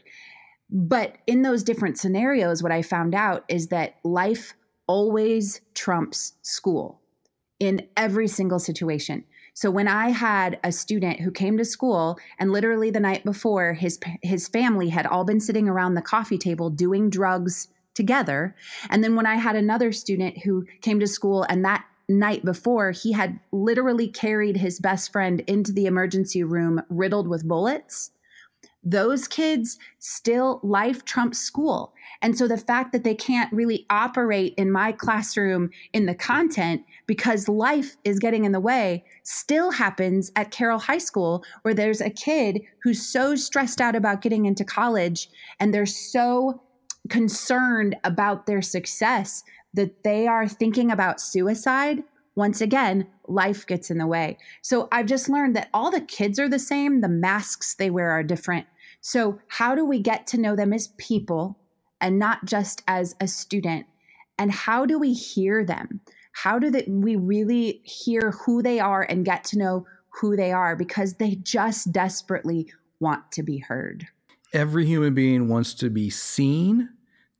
But 0.70 1.16
in 1.26 1.42
those 1.42 1.62
different 1.62 1.98
scenarios, 1.98 2.62
what 2.62 2.72
I 2.72 2.82
found 2.82 3.14
out 3.14 3.44
is 3.48 3.68
that 3.68 3.96
life 4.04 4.54
always 4.86 5.60
trumps 5.74 6.32
school 6.42 7.00
in 7.60 7.86
every 7.96 8.26
single 8.26 8.58
situation. 8.58 9.24
So 9.54 9.70
when 9.70 9.86
I 9.86 10.08
had 10.08 10.58
a 10.64 10.72
student 10.72 11.20
who 11.20 11.30
came 11.30 11.58
to 11.58 11.64
school 11.64 12.18
and 12.38 12.50
literally 12.50 12.90
the 12.90 13.00
night 13.00 13.24
before 13.24 13.74
his 13.74 14.00
his 14.22 14.48
family 14.48 14.88
had 14.88 15.06
all 15.06 15.24
been 15.24 15.40
sitting 15.40 15.68
around 15.68 15.94
the 15.94 16.02
coffee 16.02 16.38
table 16.38 16.70
doing 16.70 17.10
drugs 17.10 17.68
together. 17.94 18.54
And 18.90 19.02
then 19.02 19.16
when 19.16 19.26
I 19.26 19.36
had 19.36 19.56
another 19.56 19.92
student 19.92 20.38
who 20.38 20.64
came 20.80 21.00
to 21.00 21.06
school 21.06 21.44
and 21.48 21.64
that 21.64 21.84
night 22.08 22.44
before, 22.44 22.90
he 22.90 23.12
had 23.12 23.38
literally 23.52 24.08
carried 24.08 24.56
his 24.56 24.80
best 24.80 25.12
friend 25.12 25.40
into 25.46 25.72
the 25.72 25.86
emergency 25.86 26.42
room 26.42 26.82
riddled 26.88 27.28
with 27.28 27.46
bullets. 27.46 28.10
Those 28.84 29.28
kids 29.28 29.78
still 30.00 30.58
life 30.64 31.04
trumps 31.04 31.38
school. 31.38 31.94
And 32.20 32.36
so 32.36 32.48
the 32.48 32.56
fact 32.56 32.92
that 32.92 33.04
they 33.04 33.14
can't 33.14 33.52
really 33.52 33.86
operate 33.90 34.54
in 34.56 34.72
my 34.72 34.90
classroom 34.90 35.70
in 35.92 36.06
the 36.06 36.16
content 36.16 36.82
because 37.06 37.48
life 37.48 37.96
is 38.02 38.18
getting 38.18 38.44
in 38.44 38.50
the 38.50 38.58
way 38.58 39.04
still 39.22 39.70
happens 39.70 40.32
at 40.34 40.50
Carroll 40.50 40.80
High 40.80 40.98
School, 40.98 41.44
where 41.62 41.74
there's 41.74 42.00
a 42.00 42.10
kid 42.10 42.60
who's 42.82 43.06
so 43.06 43.36
stressed 43.36 43.80
out 43.80 43.94
about 43.94 44.20
getting 44.20 44.46
into 44.46 44.64
college 44.64 45.28
and 45.60 45.72
they're 45.72 45.86
so 45.86 46.60
concerned 47.08 47.96
about 48.04 48.46
their 48.46 48.62
success 48.62 49.42
that 49.74 50.04
they 50.04 50.26
are 50.26 50.46
thinking 50.46 50.90
about 50.90 51.20
suicide, 51.20 52.02
once 52.34 52.60
again, 52.60 53.06
life 53.28 53.66
gets 53.66 53.90
in 53.90 53.98
the 53.98 54.06
way. 54.06 54.38
So 54.62 54.88
I've 54.92 55.06
just 55.06 55.28
learned 55.28 55.56
that 55.56 55.68
all 55.74 55.90
the 55.90 56.00
kids 56.00 56.38
are 56.38 56.48
the 56.48 56.58
same, 56.58 57.00
the 57.00 57.08
masks 57.08 57.74
they 57.74 57.90
wear 57.90 58.10
are 58.10 58.22
different. 58.22 58.66
So, 59.00 59.40
how 59.48 59.74
do 59.74 59.84
we 59.84 59.98
get 59.98 60.26
to 60.28 60.40
know 60.40 60.54
them 60.54 60.72
as 60.72 60.88
people 60.96 61.58
and 62.00 62.18
not 62.18 62.44
just 62.44 62.82
as 62.86 63.16
a 63.20 63.26
student? 63.26 63.86
And 64.38 64.52
how 64.52 64.86
do 64.86 64.98
we 64.98 65.12
hear 65.12 65.64
them? 65.64 66.00
How 66.32 66.58
do 66.58 66.70
they, 66.70 66.84
we 66.88 67.16
really 67.16 67.82
hear 67.84 68.32
who 68.46 68.62
they 68.62 68.78
are 68.78 69.02
and 69.02 69.24
get 69.24 69.44
to 69.44 69.58
know 69.58 69.86
who 70.20 70.36
they 70.36 70.52
are? 70.52 70.76
Because 70.76 71.14
they 71.14 71.34
just 71.34 71.92
desperately 71.92 72.72
want 73.00 73.32
to 73.32 73.42
be 73.42 73.58
heard 73.58 74.06
every 74.52 74.86
human 74.86 75.14
being 75.14 75.48
wants 75.48 75.74
to 75.74 75.90
be 75.90 76.10
seen, 76.10 76.88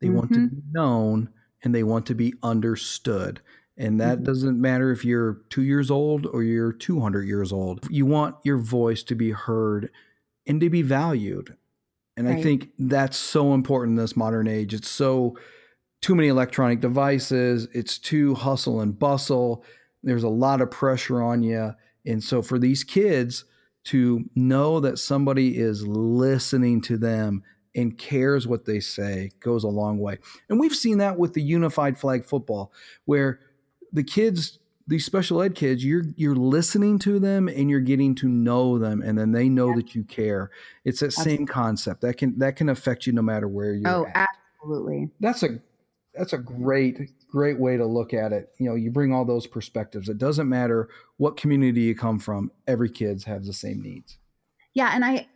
they 0.01 0.09
mm-hmm. 0.09 0.17
want 0.17 0.33
to 0.33 0.39
mm-hmm. 0.39 0.57
be 0.57 0.63
known, 0.73 1.31
and 1.63 1.75
they 1.75 1.83
want 1.83 2.07
to 2.07 2.15
be 2.15 2.35
understood. 2.43 3.41
And 3.77 4.01
that 4.01 4.17
mm-hmm. 4.17 4.25
doesn't 4.25 4.61
matter 4.61 4.91
if 4.91 5.05
you're 5.05 5.41
two 5.49 5.63
years 5.63 5.91
old 5.91 6.27
or 6.27 6.43
you're 6.43 6.73
200 6.73 7.23
years 7.23 7.53
old. 7.53 7.87
You 7.91 8.07
want 8.07 8.37
your 8.45 8.59
voice 8.59 9.03
to 9.05 9.15
be 9.15 9.31
heard 9.31 9.91
and 10.47 10.61
to 10.61 10.69
be 10.69 10.83
valued. 10.83 11.57
And 12.17 12.27
right. 12.27 12.39
I 12.39 12.43
think 12.43 12.71
that's 12.79 13.17
so 13.17 13.55
important 13.55 13.93
in 13.99 14.03
this 14.03 14.17
modern 14.17 14.47
age. 14.47 14.75
It's 14.75 14.91
so 14.91 15.39
too 16.03 16.15
many 16.15 16.29
electronic 16.29 16.81
devices, 16.81 17.69
it's 17.73 17.97
too 17.97 18.35
hustle 18.35 18.81
and 18.81 18.99
bustle. 18.99 19.65
There's 20.03 20.25
a 20.25 20.29
lot 20.29 20.61
of 20.61 20.71
pressure 20.71 21.23
on 21.23 21.45
you. 21.45 21.75
And 22.05 22.23
so 22.23 22.43
for 22.43 22.59
these 22.59 22.83
kids, 22.83 23.45
to 23.85 24.29
know 24.35 24.81
that 24.81 24.99
somebody 24.99 25.59
is 25.59 25.87
listening 25.87 26.81
to 26.83 26.97
them 26.97 27.43
and 27.75 27.97
cares 27.97 28.47
what 28.47 28.65
they 28.65 28.81
say 28.81 29.31
goes 29.41 29.65
a 29.65 29.69
long 29.69 29.99
way. 29.99 30.19
And 30.49 30.61
we've 30.61 30.75
seen 30.75 30.99
that 30.99 31.19
with 31.19 31.33
the 31.33 31.43
unified 31.43 31.99
flag 31.99 32.25
football, 32.25 32.73
where 33.05 33.41
the 33.93 34.05
kids, 34.05 34.59
these 34.87 35.05
special 35.05 35.41
ed 35.43 35.55
kids, 35.55 35.85
you're 35.85 36.05
you're 36.17 36.37
listening 36.37 36.99
to 37.01 37.19
them 37.19 37.49
and 37.49 37.71
you're 37.71 37.81
getting 37.81 38.15
to 38.17 38.29
know 38.29 38.79
them, 38.79 39.03
and 39.03 39.19
then 39.19 39.33
they 39.33 39.49
know 39.49 39.69
yeah. 39.69 39.77
that 39.77 39.95
you 39.95 40.05
care. 40.05 40.51
It's 40.85 41.01
that 41.01 41.07
absolutely. 41.07 41.37
same 41.39 41.47
concept 41.47 42.01
that 42.03 42.19
can 42.19 42.39
that 42.39 42.57
can 42.57 42.69
affect 42.69 43.07
you 43.07 43.13
no 43.13 43.23
matter 43.23 43.49
where 43.49 43.75
you're. 43.75 43.89
Oh, 43.89 44.07
at. 44.15 44.29
absolutely. 44.61 45.11
That's 45.21 45.43
a 45.43 45.61
that's 46.15 46.33
a 46.33 46.39
mm-hmm. 46.39 46.63
great 46.63 47.11
great 47.33 47.59
way 47.59 47.79
to 47.79 47.87
look 47.87 48.13
at 48.13 48.33
it. 48.33 48.51
You 48.59 48.69
know 48.69 48.75
you 48.77 48.91
bring 48.91 49.13
all 49.13 49.25
those 49.25 49.47
perspectives. 49.47 50.09
It 50.09 50.19
doesn't 50.19 50.49
matter 50.49 50.91
what 51.17 51.37
community 51.37 51.81
you 51.81 51.95
come 51.95 52.19
from 52.19 52.53
every 52.69 52.91
kids 52.91 53.25
has 53.25 53.47
the 53.47 53.55
same 53.55 53.81
needs. 53.81 54.19
Yeah 54.75 54.93
and 54.95 55.05
i 55.05 55.27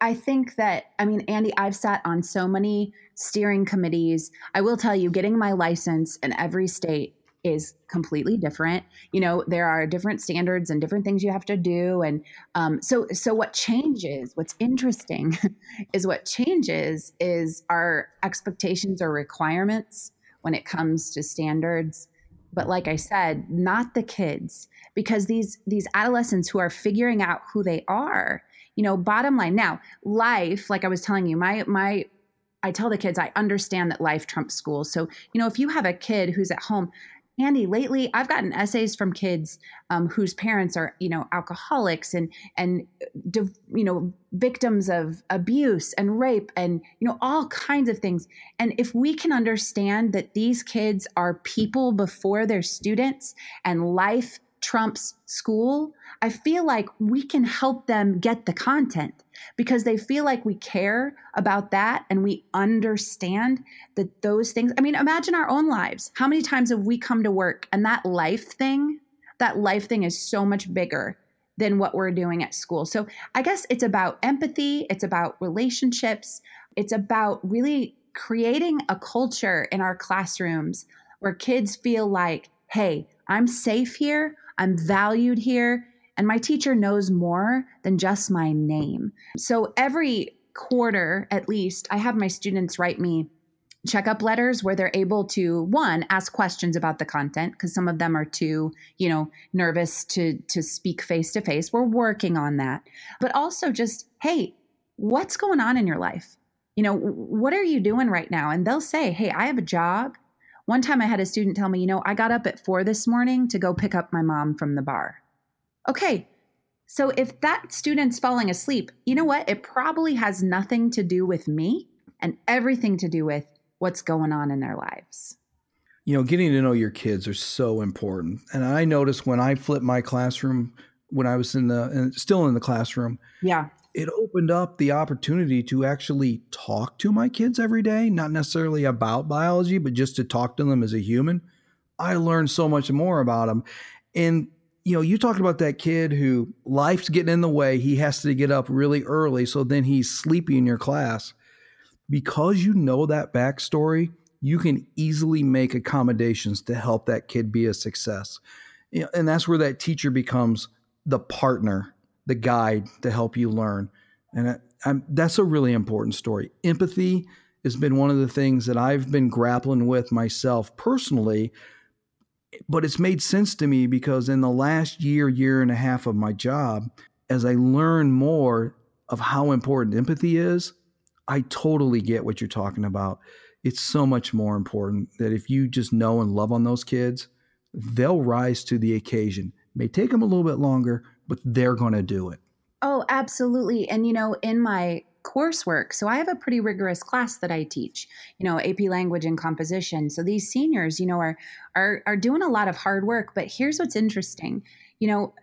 i 0.00 0.14
think 0.14 0.56
that 0.56 0.86
i 0.98 1.04
mean 1.04 1.20
andy 1.28 1.52
i've 1.56 1.76
sat 1.76 2.00
on 2.04 2.22
so 2.22 2.48
many 2.48 2.92
steering 3.14 3.64
committees. 3.64 4.30
I 4.54 4.60
will 4.60 4.76
tell 4.76 4.96
you 4.96 5.10
getting 5.10 5.36
my 5.36 5.52
license 5.52 6.16
in 6.16 6.32
every 6.38 6.68
state 6.68 7.16
is 7.44 7.74
completely 7.88 8.36
different. 8.36 8.84
You 9.10 9.20
know 9.20 9.44
there 9.48 9.66
are 9.66 9.84
different 9.84 10.20
standards 10.20 10.70
and 10.70 10.80
different 10.80 11.04
things 11.04 11.24
you 11.24 11.32
have 11.32 11.44
to 11.46 11.56
do 11.56 12.02
and 12.02 12.24
um, 12.54 12.80
so 12.80 13.06
so 13.12 13.34
what 13.34 13.52
changes 13.52 14.32
what's 14.36 14.54
interesting 14.60 15.36
is 15.92 16.06
what 16.06 16.24
changes 16.24 17.12
is 17.18 17.64
our 17.68 18.08
expectations 18.22 19.02
or 19.02 19.10
requirements 19.10 20.12
when 20.42 20.54
it 20.54 20.64
comes 20.64 21.10
to 21.12 21.22
standards. 21.22 22.08
But 22.52 22.68
like 22.68 22.86
i 22.86 22.96
said 22.96 23.48
not 23.48 23.94
the 23.94 24.02
kids 24.02 24.68
because 24.94 25.24
these 25.24 25.58
these 25.66 25.88
adolescents 25.94 26.50
who 26.50 26.58
are 26.58 26.68
figuring 26.68 27.22
out 27.22 27.40
who 27.50 27.62
they 27.62 27.82
are 27.88 28.42
you 28.76 28.82
know 28.82 28.96
bottom 28.96 29.36
line 29.36 29.54
now 29.54 29.80
life 30.04 30.68
like 30.68 30.84
i 30.84 30.88
was 30.88 31.00
telling 31.00 31.26
you 31.26 31.36
my 31.36 31.64
my 31.66 32.04
i 32.62 32.70
tell 32.70 32.90
the 32.90 32.98
kids 32.98 33.18
i 33.18 33.32
understand 33.36 33.90
that 33.90 34.00
life 34.00 34.26
trumps 34.26 34.54
school. 34.54 34.84
So 34.84 35.08
you 35.32 35.40
know 35.40 35.46
if 35.46 35.58
you 35.58 35.68
have 35.70 35.86
a 35.86 35.92
kid 35.92 36.30
who's 36.30 36.50
at 36.50 36.62
home 36.62 36.90
Andy, 37.40 37.66
lately 37.66 38.10
I've 38.12 38.28
gotten 38.28 38.52
essays 38.52 38.94
from 38.94 39.12
kids 39.12 39.58
um, 39.88 40.08
whose 40.08 40.34
parents 40.34 40.76
are, 40.76 40.94
you 41.00 41.08
know, 41.08 41.26
alcoholics 41.32 42.12
and 42.12 42.32
and 42.56 42.86
you 43.24 43.84
know 43.84 44.12
victims 44.32 44.90
of 44.90 45.22
abuse 45.30 45.92
and 45.94 46.18
rape 46.20 46.52
and 46.56 46.82
you 47.00 47.08
know 47.08 47.16
all 47.20 47.48
kinds 47.48 47.88
of 47.88 47.98
things. 47.98 48.28
And 48.58 48.74
if 48.76 48.94
we 48.94 49.14
can 49.14 49.32
understand 49.32 50.12
that 50.12 50.34
these 50.34 50.62
kids 50.62 51.06
are 51.16 51.34
people 51.34 51.92
before 51.92 52.46
they're 52.46 52.62
students 52.62 53.34
and 53.64 53.94
life 53.94 54.38
trumps 54.62 55.14
school, 55.26 55.92
I 56.22 56.30
feel 56.30 56.64
like 56.64 56.88
we 56.98 57.22
can 57.22 57.44
help 57.44 57.86
them 57.86 58.18
get 58.18 58.46
the 58.46 58.52
content 58.52 59.24
because 59.56 59.84
they 59.84 59.96
feel 59.96 60.24
like 60.24 60.44
we 60.44 60.54
care 60.54 61.14
about 61.34 61.70
that 61.72 62.06
and 62.08 62.22
we 62.22 62.44
understand 62.54 63.64
that 63.96 64.22
those 64.22 64.52
things. 64.52 64.72
I 64.78 64.80
mean, 64.80 64.94
imagine 64.94 65.34
our 65.34 65.48
own 65.48 65.68
lives. 65.68 66.12
How 66.14 66.28
many 66.28 66.42
times 66.42 66.70
have 66.70 66.86
we 66.86 66.96
come 66.96 67.22
to 67.24 67.30
work 67.30 67.68
and 67.72 67.84
that 67.84 68.06
life 68.06 68.52
thing, 68.52 69.00
that 69.38 69.58
life 69.58 69.88
thing 69.88 70.04
is 70.04 70.18
so 70.18 70.46
much 70.46 70.72
bigger 70.72 71.18
than 71.58 71.78
what 71.78 71.94
we're 71.94 72.10
doing 72.10 72.42
at 72.42 72.54
school. 72.54 72.86
So 72.86 73.06
I 73.34 73.42
guess 73.42 73.66
it's 73.68 73.82
about 73.82 74.18
empathy, 74.22 74.86
it's 74.88 75.04
about 75.04 75.36
relationships, 75.40 76.40
it's 76.76 76.92
about 76.92 77.40
really 77.42 77.96
creating 78.14 78.80
a 78.88 78.96
culture 78.96 79.68
in 79.70 79.80
our 79.80 79.96
classrooms 79.96 80.86
where 81.20 81.34
kids 81.34 81.76
feel 81.76 82.06
like, 82.06 82.48
hey, 82.68 83.06
I'm 83.28 83.46
safe 83.46 83.96
here. 83.96 84.36
I'm 84.58 84.76
valued 84.76 85.38
here, 85.38 85.86
and 86.16 86.26
my 86.26 86.38
teacher 86.38 86.74
knows 86.74 87.10
more 87.10 87.64
than 87.82 87.98
just 87.98 88.30
my 88.30 88.52
name. 88.52 89.12
So 89.36 89.72
every 89.76 90.36
quarter, 90.54 91.26
at 91.30 91.48
least, 91.48 91.88
I 91.90 91.96
have 91.96 92.16
my 92.16 92.28
students 92.28 92.78
write 92.78 92.98
me 92.98 93.28
checkup 93.86 94.22
letters 94.22 94.62
where 94.62 94.76
they're 94.76 94.92
able 94.94 95.24
to 95.24 95.64
one 95.64 96.06
ask 96.08 96.32
questions 96.32 96.76
about 96.76 96.98
the 96.98 97.04
content 97.04 97.52
because 97.52 97.74
some 97.74 97.88
of 97.88 97.98
them 97.98 98.16
are 98.16 98.24
too 98.24 98.72
you 98.98 99.08
know 99.08 99.28
nervous 99.52 100.04
to 100.04 100.38
to 100.46 100.62
speak 100.62 101.02
face 101.02 101.32
to 101.32 101.40
face 101.40 101.72
we're 101.72 101.82
working 101.82 102.36
on 102.36 102.58
that. 102.58 102.82
But 103.20 103.34
also 103.34 103.72
just 103.72 104.06
hey 104.20 104.54
what's 104.96 105.36
going 105.36 105.60
on 105.60 105.76
in 105.76 105.86
your 105.86 105.98
life? 105.98 106.36
You 106.76 106.84
know 106.84 106.94
what 106.94 107.52
are 107.52 107.64
you 107.64 107.80
doing 107.80 108.08
right 108.08 108.30
now? 108.30 108.50
And 108.50 108.66
they'll 108.66 108.80
say 108.80 109.10
hey 109.10 109.30
i 109.30 109.46
have 109.46 109.58
a 109.58 109.62
job 109.62 110.16
one 110.72 110.80
time 110.80 111.02
I 111.02 111.04
had 111.04 111.20
a 111.20 111.26
student 111.26 111.54
tell 111.54 111.68
me, 111.68 111.80
you 111.80 111.86
know, 111.86 112.02
I 112.06 112.14
got 112.14 112.32
up 112.32 112.46
at 112.46 112.64
four 112.64 112.82
this 112.82 113.06
morning 113.06 113.46
to 113.48 113.58
go 113.58 113.74
pick 113.74 113.94
up 113.94 114.10
my 114.10 114.22
mom 114.22 114.56
from 114.56 114.74
the 114.74 114.80
bar. 114.80 115.16
Okay, 115.86 116.26
so 116.86 117.10
if 117.10 117.38
that 117.42 117.70
student's 117.70 118.18
falling 118.18 118.48
asleep, 118.48 118.90
you 119.04 119.14
know 119.14 119.22
what? 119.26 119.46
It 119.50 119.62
probably 119.62 120.14
has 120.14 120.42
nothing 120.42 120.90
to 120.92 121.02
do 121.02 121.26
with 121.26 121.46
me 121.46 121.90
and 122.20 122.38
everything 122.48 122.96
to 122.96 123.08
do 123.08 123.26
with 123.26 123.44
what's 123.80 124.00
going 124.00 124.32
on 124.32 124.50
in 124.50 124.60
their 124.60 124.74
lives. 124.74 125.36
You 126.06 126.16
know, 126.16 126.22
getting 126.22 126.50
to 126.52 126.62
know 126.62 126.72
your 126.72 126.88
kids 126.88 127.28
are 127.28 127.34
so 127.34 127.82
important. 127.82 128.40
And 128.54 128.64
I 128.64 128.86
noticed 128.86 129.26
when 129.26 129.40
I 129.40 129.56
flipped 129.56 129.84
my 129.84 130.00
classroom 130.00 130.72
when 131.08 131.26
I 131.26 131.36
was 131.36 131.54
in 131.54 131.68
the 131.68 132.14
still 132.16 132.46
in 132.46 132.54
the 132.54 132.60
classroom. 132.60 133.18
Yeah 133.42 133.68
it 133.94 134.08
opened 134.08 134.50
up 134.50 134.78
the 134.78 134.92
opportunity 134.92 135.62
to 135.64 135.84
actually 135.84 136.42
talk 136.50 136.98
to 136.98 137.12
my 137.12 137.28
kids 137.28 137.58
every 137.58 137.82
day, 137.82 138.08
not 138.08 138.30
necessarily 138.30 138.84
about 138.84 139.28
biology, 139.28 139.78
but 139.78 139.92
just 139.92 140.16
to 140.16 140.24
talk 140.24 140.56
to 140.56 140.64
them 140.64 140.82
as 140.82 140.94
a 140.94 141.00
human. 141.00 141.42
I 141.98 142.14
learned 142.14 142.50
so 142.50 142.68
much 142.68 142.90
more 142.90 143.20
about 143.20 143.46
them. 143.46 143.64
And 144.14 144.48
you 144.84 144.94
know, 144.94 145.00
you 145.00 145.16
talked 145.16 145.38
about 145.38 145.58
that 145.58 145.78
kid 145.78 146.12
who 146.12 146.52
life's 146.64 147.08
getting 147.08 147.32
in 147.32 147.40
the 147.40 147.48
way. 147.48 147.78
He 147.78 147.96
has 147.96 148.22
to 148.22 148.34
get 148.34 148.50
up 148.50 148.66
really 148.68 149.04
early, 149.04 149.46
so 149.46 149.62
then 149.62 149.84
he's 149.84 150.10
sleepy 150.10 150.58
in 150.58 150.66
your 150.66 150.78
class. 150.78 151.34
Because 152.10 152.64
you 152.64 152.74
know 152.74 153.06
that 153.06 153.32
backstory, 153.32 154.12
you 154.40 154.58
can 154.58 154.86
easily 154.96 155.42
make 155.42 155.74
accommodations 155.74 156.60
to 156.62 156.74
help 156.74 157.06
that 157.06 157.28
kid 157.28 157.52
be 157.52 157.66
a 157.66 157.72
success. 157.72 158.40
And 159.14 159.26
that's 159.26 159.46
where 159.46 159.58
that 159.58 159.78
teacher 159.78 160.10
becomes 160.10 160.68
the 161.06 161.20
partner 161.20 161.91
the 162.26 162.34
guide 162.34 162.86
to 163.02 163.10
help 163.10 163.36
you 163.36 163.50
learn. 163.50 163.90
And 164.34 164.60
I, 164.84 164.94
that's 165.08 165.38
a 165.38 165.44
really 165.44 165.72
important 165.72 166.14
story. 166.14 166.50
Empathy 166.64 167.26
has 167.64 167.76
been 167.76 167.96
one 167.96 168.10
of 168.10 168.18
the 168.18 168.28
things 168.28 168.66
that 168.66 168.76
I've 168.76 169.10
been 169.10 169.28
grappling 169.28 169.86
with 169.86 170.10
myself 170.10 170.76
personally, 170.76 171.52
but 172.68 172.84
it's 172.84 172.98
made 172.98 173.22
sense 173.22 173.54
to 173.56 173.66
me 173.66 173.86
because 173.86 174.28
in 174.28 174.40
the 174.40 174.50
last 174.50 175.02
year, 175.02 175.28
year 175.28 175.62
and 175.62 175.70
a 175.70 175.76
half 175.76 176.06
of 176.06 176.16
my 176.16 176.32
job, 176.32 176.90
as 177.30 177.44
I 177.44 177.54
learn 177.54 178.10
more 178.10 178.76
of 179.08 179.20
how 179.20 179.52
important 179.52 179.96
empathy 179.96 180.36
is, 180.36 180.72
I 181.28 181.42
totally 181.42 182.00
get 182.00 182.24
what 182.24 182.40
you're 182.40 182.48
talking 182.48 182.84
about. 182.84 183.20
It's 183.62 183.80
so 183.80 184.06
much 184.06 184.34
more 184.34 184.56
important 184.56 185.10
that 185.18 185.32
if 185.32 185.48
you 185.48 185.68
just 185.68 185.92
know 185.92 186.20
and 186.20 186.32
love 186.32 186.50
on 186.50 186.64
those 186.64 186.82
kids, 186.82 187.28
they'll 187.72 188.22
rise 188.22 188.64
to 188.64 188.78
the 188.78 188.96
occasion. 188.96 189.52
It 189.74 189.78
may 189.78 189.88
take 189.88 190.10
them 190.10 190.22
a 190.22 190.26
little 190.26 190.44
bit 190.44 190.58
longer, 190.58 191.04
but 191.32 191.40
they're 191.46 191.74
going 191.74 191.94
to 191.94 192.02
do 192.02 192.28
it. 192.28 192.38
Oh, 192.82 193.06
absolutely. 193.08 193.88
And, 193.88 194.06
you 194.06 194.12
know, 194.12 194.36
in 194.42 194.60
my 194.60 195.02
coursework, 195.24 195.94
so 195.94 196.06
I 196.06 196.16
have 196.16 196.28
a 196.28 196.34
pretty 196.34 196.60
rigorous 196.60 197.02
class 197.02 197.38
that 197.38 197.50
I 197.50 197.62
teach, 197.62 198.06
you 198.36 198.44
know, 198.44 198.60
AP 198.60 198.80
language 198.80 199.24
and 199.24 199.38
composition. 199.38 200.10
So 200.10 200.22
these 200.22 200.50
seniors, 200.50 201.00
you 201.00 201.06
know, 201.06 201.20
are, 201.20 201.38
are, 201.74 202.02
are 202.06 202.18
doing 202.18 202.42
a 202.42 202.50
lot 202.50 202.68
of 202.68 202.76
hard 202.76 203.06
work. 203.06 203.32
But 203.34 203.50
here's 203.50 203.78
what's 203.78 203.96
interesting. 203.96 204.62
You 205.00 205.08
know, 205.08 205.34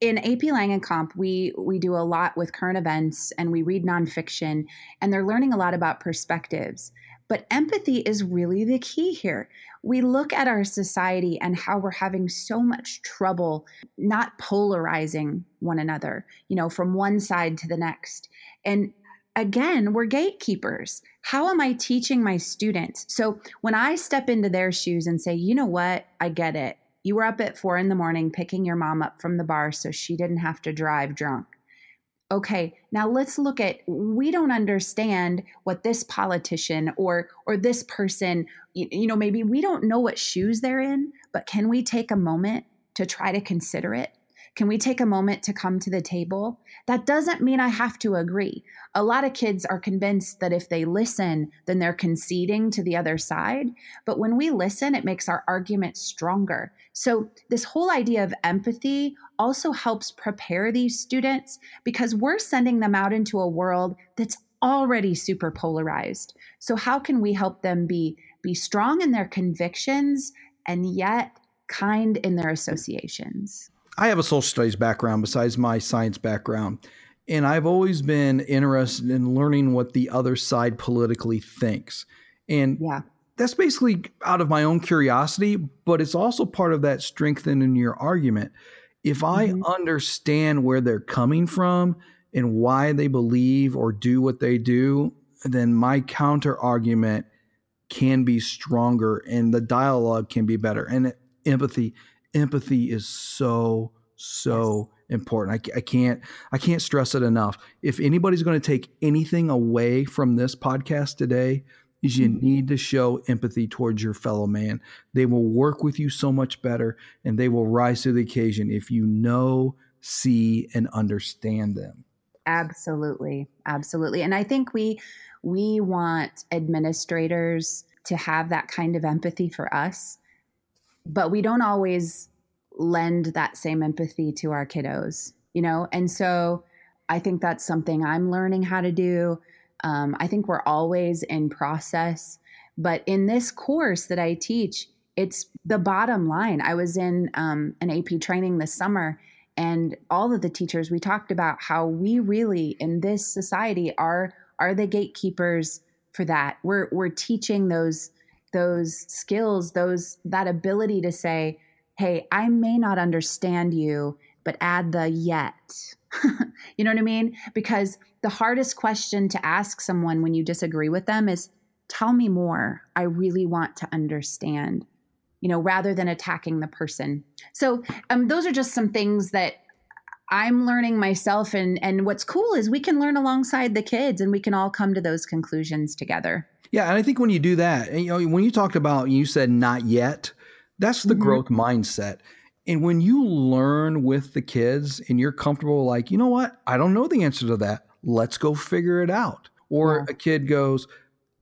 in 0.00 0.18
AP 0.18 0.44
Lang 0.44 0.72
and 0.72 0.80
Comp, 0.82 1.16
we 1.16 1.52
we 1.58 1.80
do 1.80 1.96
a 1.96 2.06
lot 2.06 2.36
with 2.36 2.52
current 2.52 2.78
events 2.78 3.32
and 3.36 3.50
we 3.50 3.62
read 3.62 3.84
nonfiction, 3.84 4.66
and 5.00 5.12
they're 5.12 5.26
learning 5.26 5.52
a 5.52 5.56
lot 5.56 5.74
about 5.74 5.98
perspectives. 5.98 6.92
But 7.28 7.46
empathy 7.50 7.98
is 7.98 8.22
really 8.22 8.64
the 8.64 8.78
key 8.78 9.12
here. 9.12 9.48
We 9.82 10.00
look 10.00 10.32
at 10.32 10.48
our 10.48 10.64
society 10.64 11.40
and 11.40 11.56
how 11.56 11.78
we're 11.78 11.90
having 11.90 12.28
so 12.28 12.60
much 12.60 13.02
trouble 13.02 13.66
not 13.96 14.38
polarizing 14.38 15.44
one 15.60 15.78
another, 15.78 16.26
you 16.48 16.56
know, 16.56 16.68
from 16.68 16.94
one 16.94 17.20
side 17.20 17.58
to 17.58 17.68
the 17.68 17.76
next. 17.76 18.28
And 18.64 18.92
again, 19.36 19.92
we're 19.92 20.04
gatekeepers. 20.04 21.02
How 21.22 21.48
am 21.48 21.60
I 21.60 21.72
teaching 21.72 22.22
my 22.22 22.36
students? 22.36 23.06
So 23.08 23.40
when 23.62 23.74
I 23.74 23.94
step 23.94 24.28
into 24.28 24.48
their 24.48 24.72
shoes 24.72 25.06
and 25.06 25.20
say, 25.20 25.34
you 25.34 25.54
know 25.54 25.66
what, 25.66 26.06
I 26.20 26.28
get 26.28 26.56
it. 26.56 26.78
You 27.02 27.16
were 27.16 27.24
up 27.24 27.40
at 27.40 27.58
four 27.58 27.76
in 27.76 27.88
the 27.88 27.94
morning 27.94 28.30
picking 28.30 28.64
your 28.64 28.76
mom 28.76 29.02
up 29.02 29.20
from 29.20 29.36
the 29.36 29.44
bar 29.44 29.72
so 29.72 29.90
she 29.90 30.16
didn't 30.16 30.38
have 30.38 30.62
to 30.62 30.72
drive 30.72 31.14
drunk 31.14 31.46
okay 32.30 32.74
now 32.90 33.08
let's 33.08 33.38
look 33.38 33.60
at 33.60 33.78
we 33.86 34.30
don't 34.30 34.50
understand 34.50 35.42
what 35.64 35.82
this 35.82 36.02
politician 36.04 36.92
or 36.96 37.28
or 37.46 37.56
this 37.56 37.82
person 37.84 38.46
you, 38.72 38.88
you, 38.90 39.06
know 39.06 39.16
maybe 39.16 39.42
we 39.42 39.60
don't 39.60 39.84
know 39.84 39.98
what 39.98 40.18
shoes 40.18 40.60
they're 40.60 40.80
in 40.80 41.12
but 41.32 41.46
can 41.46 41.68
we 41.68 41.82
take 41.82 42.10
a 42.10 42.16
moment 42.16 42.64
to 42.94 43.04
try 43.04 43.30
to 43.30 43.40
consider 43.40 43.94
it 43.94 44.13
can 44.54 44.68
we 44.68 44.78
take 44.78 45.00
a 45.00 45.06
moment 45.06 45.42
to 45.42 45.52
come 45.52 45.78
to 45.78 45.90
the 45.90 46.00
table 46.00 46.60
that 46.86 47.06
doesn't 47.06 47.40
mean 47.40 47.60
i 47.60 47.68
have 47.68 47.98
to 47.98 48.14
agree 48.14 48.62
a 48.94 49.02
lot 49.02 49.24
of 49.24 49.32
kids 49.32 49.64
are 49.64 49.78
convinced 49.78 50.40
that 50.40 50.52
if 50.52 50.68
they 50.68 50.84
listen 50.84 51.50
then 51.66 51.78
they're 51.78 51.92
conceding 51.92 52.70
to 52.70 52.82
the 52.82 52.96
other 52.96 53.18
side 53.18 53.68
but 54.04 54.18
when 54.18 54.36
we 54.36 54.50
listen 54.50 54.94
it 54.94 55.04
makes 55.04 55.28
our 55.28 55.44
argument 55.48 55.96
stronger 55.96 56.72
so 56.92 57.28
this 57.50 57.64
whole 57.64 57.90
idea 57.90 58.22
of 58.22 58.32
empathy 58.44 59.16
also 59.38 59.72
helps 59.72 60.12
prepare 60.12 60.70
these 60.70 60.98
students 60.98 61.58
because 61.82 62.14
we're 62.14 62.38
sending 62.38 62.78
them 62.78 62.94
out 62.94 63.12
into 63.12 63.40
a 63.40 63.48
world 63.48 63.96
that's 64.16 64.36
already 64.62 65.14
super 65.14 65.50
polarized. 65.50 66.34
So 66.58 66.74
how 66.74 66.98
can 66.98 67.20
we 67.20 67.34
help 67.34 67.62
them 67.62 67.86
be 67.86 68.16
be 68.42 68.54
strong 68.54 69.00
in 69.00 69.10
their 69.10 69.26
convictions 69.26 70.32
and 70.66 70.86
yet 70.86 71.38
kind 71.66 72.16
in 72.18 72.36
their 72.36 72.50
associations? 72.50 73.70
I 73.96 74.08
have 74.08 74.18
a 74.18 74.22
social 74.22 74.42
studies 74.42 74.76
background 74.76 75.22
besides 75.22 75.56
my 75.56 75.78
science 75.78 76.18
background. 76.18 76.78
And 77.28 77.46
I've 77.46 77.66
always 77.66 78.02
been 78.02 78.40
interested 78.40 79.10
in 79.10 79.34
learning 79.34 79.72
what 79.72 79.92
the 79.92 80.10
other 80.10 80.36
side 80.36 80.78
politically 80.78 81.40
thinks. 81.40 82.04
And 82.48 82.78
yeah. 82.80 83.02
that's 83.36 83.54
basically 83.54 84.04
out 84.24 84.40
of 84.40 84.50
my 84.50 84.64
own 84.64 84.80
curiosity, 84.80 85.56
but 85.56 86.00
it's 86.02 86.14
also 86.14 86.44
part 86.44 86.74
of 86.74 86.82
that 86.82 87.02
strengthening 87.02 87.76
your 87.76 87.96
argument 87.96 88.52
if 89.04 89.22
I 89.22 89.48
mm-hmm. 89.48 89.62
understand 89.64 90.64
where 90.64 90.80
they're 90.80 90.98
coming 90.98 91.46
from 91.46 91.96
and 92.32 92.54
why 92.54 92.92
they 92.92 93.06
believe 93.06 93.76
or 93.76 93.92
do 93.92 94.20
what 94.20 94.40
they 94.40 94.58
do, 94.58 95.12
then 95.44 95.74
my 95.74 96.00
counter 96.00 96.58
argument 96.58 97.26
can 97.90 98.24
be 98.24 98.40
stronger 98.40 99.18
and 99.28 99.52
the 99.52 99.60
dialogue 99.60 100.30
can 100.30 100.46
be 100.46 100.56
better. 100.56 100.84
And 100.84 101.12
empathy, 101.44 101.94
empathy 102.34 102.90
is 102.90 103.06
so, 103.06 103.92
so 104.16 104.90
yes. 104.90 105.14
important. 105.14 105.68
I, 105.74 105.78
I 105.78 105.80
can't, 105.80 106.20
I 106.52 106.58
can't 106.58 106.82
stress 106.82 107.14
it 107.14 107.22
enough. 107.22 107.58
If 107.82 108.00
anybody's 108.00 108.42
going 108.42 108.60
to 108.60 108.66
take 108.66 108.90
anything 109.02 109.50
away 109.50 110.04
from 110.04 110.36
this 110.36 110.54
podcast 110.54 111.16
today, 111.16 111.64
is 112.04 112.18
you 112.18 112.28
mm-hmm. 112.28 112.46
need 112.46 112.68
to 112.68 112.76
show 112.76 113.22
empathy 113.28 113.66
towards 113.66 114.02
your 114.02 114.12
fellow 114.12 114.46
man. 114.46 114.80
They 115.14 115.24
will 115.24 115.44
work 115.44 115.82
with 115.82 115.98
you 115.98 116.10
so 116.10 116.30
much 116.30 116.60
better 116.60 116.98
and 117.24 117.38
they 117.38 117.48
will 117.48 117.66
rise 117.66 118.02
to 118.02 118.12
the 118.12 118.20
occasion 118.20 118.70
if 118.70 118.90
you 118.90 119.06
know, 119.06 119.74
see, 120.02 120.68
and 120.74 120.86
understand 120.88 121.76
them. 121.76 122.04
Absolutely. 122.46 123.48
Absolutely. 123.64 124.20
And 124.22 124.34
I 124.34 124.44
think 124.44 124.74
we 124.74 125.00
we 125.42 125.80
want 125.80 126.44
administrators 126.52 127.84
to 128.04 128.16
have 128.16 128.50
that 128.50 128.68
kind 128.68 128.96
of 128.96 129.04
empathy 129.04 129.48
for 129.48 129.74
us. 129.74 130.18
But 131.06 131.30
we 131.30 131.42
don't 131.42 131.62
always 131.62 132.28
lend 132.76 133.26
that 133.26 133.56
same 133.56 133.82
empathy 133.82 134.32
to 134.32 134.52
our 134.52 134.66
kiddos, 134.66 135.32
you 135.52 135.62
know? 135.62 135.86
And 135.92 136.10
so 136.10 136.64
I 137.08 137.18
think 137.18 137.40
that's 137.40 137.64
something 137.64 138.04
I'm 138.04 138.30
learning 138.30 138.62
how 138.62 138.80
to 138.80 138.90
do. 138.90 139.40
Um, 139.82 140.16
I 140.18 140.26
think 140.26 140.48
we're 140.48 140.62
always 140.62 141.22
in 141.24 141.50
process. 141.50 142.38
But 142.76 143.02
in 143.06 143.26
this 143.26 143.50
course 143.50 144.06
that 144.06 144.18
I 144.18 144.34
teach, 144.34 144.88
it's 145.16 145.46
the 145.64 145.78
bottom 145.78 146.28
line. 146.28 146.60
I 146.60 146.74
was 146.74 146.96
in 146.96 147.30
um, 147.34 147.74
an 147.80 147.90
AP 147.90 148.20
training 148.20 148.58
this 148.58 148.74
summer, 148.74 149.20
and 149.56 149.96
all 150.10 150.32
of 150.32 150.40
the 150.40 150.48
teachers 150.48 150.90
we 150.90 150.98
talked 150.98 151.30
about 151.30 151.62
how 151.62 151.86
we 151.86 152.18
really 152.18 152.76
in 152.80 153.00
this 153.00 153.26
society 153.26 153.96
are 153.96 154.32
are 154.58 154.74
the 154.74 154.86
gatekeepers 154.86 155.80
for 156.12 156.24
that. 156.24 156.58
We're 156.64 156.88
we're 156.90 157.10
teaching 157.10 157.68
those 157.68 158.10
those 158.54 159.04
skills, 159.12 159.72
those 159.72 160.16
that 160.24 160.48
ability 160.48 161.02
to 161.02 161.12
say, 161.12 161.58
"Hey, 161.98 162.26
I 162.32 162.48
may 162.48 162.78
not 162.78 162.98
understand 162.98 163.74
you, 163.74 164.16
but 164.44 164.56
add 164.62 164.92
the 164.92 165.08
yet." 165.08 165.94
you 166.78 166.84
know 166.84 166.90
what 166.90 166.98
I 166.98 167.02
mean? 167.02 167.36
Because 167.52 167.98
the 168.22 168.30
hardest 168.30 168.76
question 168.76 169.28
to 169.28 169.44
ask 169.44 169.82
someone 169.82 170.22
when 170.22 170.32
you 170.32 170.42
disagree 170.42 170.88
with 170.88 171.04
them 171.04 171.28
is, 171.28 171.50
"Tell 171.88 172.14
me 172.14 172.30
more. 172.30 172.82
I 172.96 173.02
really 173.02 173.44
want 173.44 173.76
to 173.76 173.88
understand." 173.92 174.86
You 175.42 175.50
know, 175.50 175.60
rather 175.60 175.92
than 175.92 176.08
attacking 176.08 176.60
the 176.60 176.68
person. 176.68 177.22
So, 177.52 177.82
um, 178.08 178.28
those 178.28 178.46
are 178.46 178.52
just 178.52 178.72
some 178.72 178.88
things 178.88 179.32
that 179.32 179.56
I'm 180.30 180.64
learning 180.64 180.98
myself 180.98 181.52
and 181.52 181.82
and 181.82 182.06
what's 182.06 182.24
cool 182.24 182.54
is 182.54 182.70
we 182.70 182.80
can 182.80 182.98
learn 182.98 183.16
alongside 183.16 183.74
the 183.74 183.82
kids 183.82 184.20
and 184.20 184.32
we 184.32 184.40
can 184.40 184.54
all 184.54 184.70
come 184.70 184.94
to 184.94 185.00
those 185.00 185.26
conclusions 185.26 185.94
together. 185.94 186.48
Yeah, 186.74 186.88
and 186.88 186.98
I 186.98 187.02
think 187.02 187.20
when 187.20 187.30
you 187.30 187.38
do 187.38 187.54
that, 187.54 187.88
and, 187.88 188.00
you 188.00 188.08
know, 188.08 188.26
when 188.26 188.42
you 188.42 188.50
talked 188.50 188.74
about 188.74 189.08
you 189.08 189.26
said 189.26 189.48
not 189.48 189.84
yet, 189.84 190.32
that's 190.80 191.04
the 191.04 191.14
mm-hmm. 191.14 191.22
growth 191.22 191.44
mindset. 191.46 192.18
And 192.66 192.82
when 192.82 193.00
you 193.00 193.24
learn 193.24 194.02
with 194.02 194.34
the 194.34 194.42
kids 194.42 195.00
and 195.08 195.20
you're 195.20 195.30
comfortable 195.30 195.84
like, 195.84 196.10
you 196.10 196.18
know 196.18 196.26
what? 196.26 196.60
I 196.66 196.76
don't 196.76 196.92
know 196.92 197.06
the 197.06 197.22
answer 197.22 197.46
to 197.46 197.56
that. 197.58 197.86
Let's 198.02 198.38
go 198.38 198.56
figure 198.56 199.04
it 199.04 199.10
out. 199.10 199.50
Or 199.70 199.98
yeah. 199.98 200.12
a 200.12 200.14
kid 200.14 200.48
goes, 200.48 200.88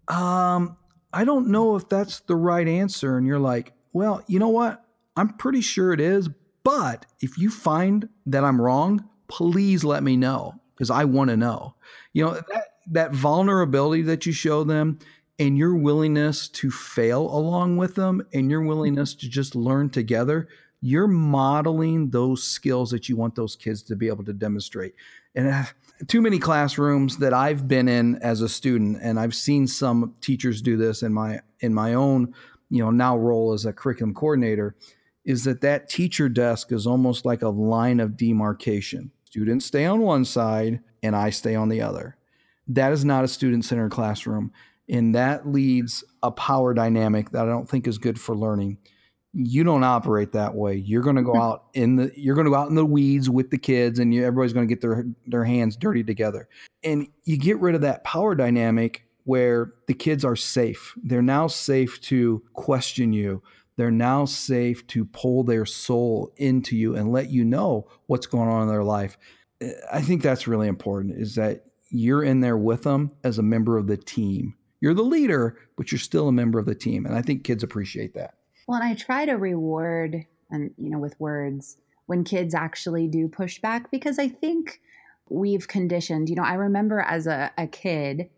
um, 0.09 0.77
I 1.15 1.25
don't 1.25 1.49
know 1.49 1.77
if 1.77 1.89
that's 1.89 2.21
the 2.21 2.37
right 2.37 2.69
answer 2.69 3.17
and 3.17 3.27
you're 3.27 3.39
like, 3.39 3.73
well, 3.95 4.23
you 4.27 4.39
know 4.39 4.51
what? 4.51 4.85
I'm 5.17 5.31
pretty 5.31 5.63
sure 5.63 5.95
it 5.95 6.01
is, 6.01 6.29
but 6.63 7.07
if 7.23 7.39
you 7.39 7.49
find 7.49 8.11
that 8.27 8.45
I'm 8.45 8.61
wrong, 8.61 9.09
please 9.29 9.83
let 9.83 10.03
me 10.03 10.15
know 10.15 10.61
because 10.75 10.91
I 10.91 11.05
want 11.07 11.31
to 11.31 11.39
know. 11.39 11.75
You 12.13 12.27
know, 12.27 12.35
that, 12.35 12.65
that 12.91 13.13
vulnerability 13.13 14.03
that 14.03 14.27
you 14.27 14.33
show 14.33 14.63
them 14.63 14.99
and 15.43 15.59
your 15.59 15.75
willingness 15.75 16.47
to 16.47 16.71
fail 16.71 17.23
along 17.23 17.77
with 17.77 17.97
them 17.97 18.25
and 18.33 18.49
your 18.49 18.63
willingness 18.63 19.13
to 19.13 19.29
just 19.29 19.57
learn 19.57 19.91
together, 19.91 20.47
you're 20.81 21.09
modeling 21.09 22.11
those 22.11 22.45
skills 22.45 22.91
that 22.93 23.09
you 23.09 23.17
want 23.17 23.35
those 23.35 23.57
kids 23.57 23.83
to 23.83 23.97
be 23.97 24.07
able 24.07 24.23
to 24.23 24.33
demonstrate. 24.33 24.95
And 25.35 25.49
uh, 25.49 25.65
too 26.07 26.21
many 26.23 26.39
classrooms 26.39 27.17
that 27.19 27.35
I've 27.35 27.67
been 27.67 27.89
in 27.89 28.23
as 28.23 28.41
a 28.41 28.49
student, 28.49 28.99
and 29.03 29.19
I've 29.19 29.35
seen 29.35 29.67
some 29.67 30.15
teachers 30.21 30.63
do 30.63 30.77
this 30.77 31.03
in 31.03 31.13
my 31.13 31.41
in 31.59 31.75
my 31.75 31.95
own, 31.95 32.35
you 32.71 32.85
know, 32.85 32.91
now 32.91 33.17
role 33.17 33.53
as 33.53 33.67
a 33.67 33.73
curriculum 33.73 34.15
coordinator 34.15 34.77
is 35.25 35.43
that 35.45 35.61
that 35.63 35.89
teacher 35.89 36.29
desk 36.29 36.71
is 36.71 36.87
almost 36.87 37.25
like 37.25 37.43
a 37.43 37.49
line 37.49 37.99
of 37.99 38.17
demarcation. 38.17 39.11
Students 39.25 39.67
stay 39.67 39.87
on 39.87 40.03
one 40.03 40.25
side 40.25 40.81
and 41.03 41.17
I 41.17 41.31
stay 41.31 41.57
on 41.57 41.69
the 41.69 41.81
other. 41.81 42.17
That 42.69 42.93
is 42.93 43.05
not 43.05 43.25
a 43.25 43.29
student 43.29 43.65
centered 43.65 43.91
classroom. 43.91 44.53
And 44.93 45.15
that 45.17 45.49
leads 45.49 46.05
a 46.23 46.31
power 46.31 46.73
dynamic 46.73 47.31
that 47.31 47.43
I 47.43 47.49
don't 47.49 47.69
think 47.69 47.89
is 47.89 47.99
good 47.99 48.21
for 48.21 48.37
learning. 48.37 48.79
You 49.33 49.65
don't 49.65 49.83
operate 49.83 50.33
that 50.33 50.55
way. 50.55 50.77
You're 50.77 51.03
going 51.03 51.17
to 51.17 51.23
go 51.23 51.33
mm-hmm. 51.33 51.41
out 51.41 51.65
in 51.75 51.97
the 51.97 52.13
you're 52.15 52.35
going 52.35 52.45
to 52.45 52.51
go 52.51 52.57
out 52.57 52.69
in 52.69 52.77
the 52.77 52.85
weeds 52.85 53.29
with 53.29 53.51
the 53.51 53.59
kids, 53.59 53.99
and 53.99 54.13
you, 54.13 54.25
everybody's 54.25 54.53
going 54.53 54.69
to 54.69 54.73
get 54.73 54.83
their 54.83 55.05
their 55.27 55.45
hands 55.45 55.75
dirty 55.77 56.05
together. 56.05 56.49
And 56.85 57.09
you 57.25 57.37
get 57.39 57.59
rid 57.59 57.75
of 57.75 57.81
that 57.81 58.05
power 58.05 58.35
dynamic 58.35 59.07
where 59.25 59.73
the 59.89 59.95
kids 59.95 60.25
are 60.25 60.37
safe. 60.37 60.95
They're 61.03 61.23
now 61.23 61.47
safe 61.47 62.01
to 62.03 62.43
question 62.53 63.13
you 63.13 63.43
they're 63.77 63.91
now 63.91 64.25
safe 64.25 64.87
to 64.89 65.05
pull 65.05 65.45
their 65.45 65.65
soul 65.65 66.33
into 66.37 66.77
you 66.77 66.95
and 66.95 67.11
let 67.11 67.31
you 67.31 67.45
know 67.45 67.89
what's 68.07 68.27
going 68.27 68.49
on 68.49 68.63
in 68.63 68.69
their 68.69 68.85
life. 68.85 69.17
I 69.93 70.03
think 70.03 70.23
that's 70.23 70.47
really 70.47 70.69
important 70.69 71.19
is 71.19 71.37
that 71.37 71.65
you're 71.91 72.23
in 72.23 72.41
there 72.41 72.57
with 72.57 72.83
them 72.83 73.13
as 73.25 73.39
a 73.39 73.43
member 73.43 73.79
of 73.79 73.87
the 73.87 73.97
team. 73.97 74.55
You're 74.83 74.95
the 74.95 75.03
leader, 75.03 75.57
but 75.77 75.93
you're 75.93 75.99
still 76.01 76.27
a 76.27 76.33
member 76.33 76.59
of 76.59 76.67
the 76.67 76.75
team. 76.75 77.07
And 77.07 77.15
I 77.15 77.23
think 77.23 77.45
kids 77.45 77.63
appreciate 77.63 78.15
that. 78.15 78.35
Well, 78.67 78.81
and 78.81 78.87
I 78.87 78.95
try 78.95 79.25
to 79.25 79.35
reward 79.35 80.27
and 80.51 80.73
you 80.77 80.91
know 80.91 80.99
with 80.99 81.19
words 81.19 81.79
when 82.07 82.25
kids 82.25 82.53
actually 82.53 83.07
do 83.07 83.29
push 83.29 83.61
back 83.61 83.91
because 83.91 84.19
I 84.19 84.29
think 84.29 84.81
we've 85.29 85.69
conditioned, 85.69 86.29
you 86.29 86.35
know, 86.35 86.43
I 86.43 86.55
remember 86.55 87.01
as 87.01 87.27
a, 87.27 87.51
a 87.57 87.67
kid, 87.67 88.29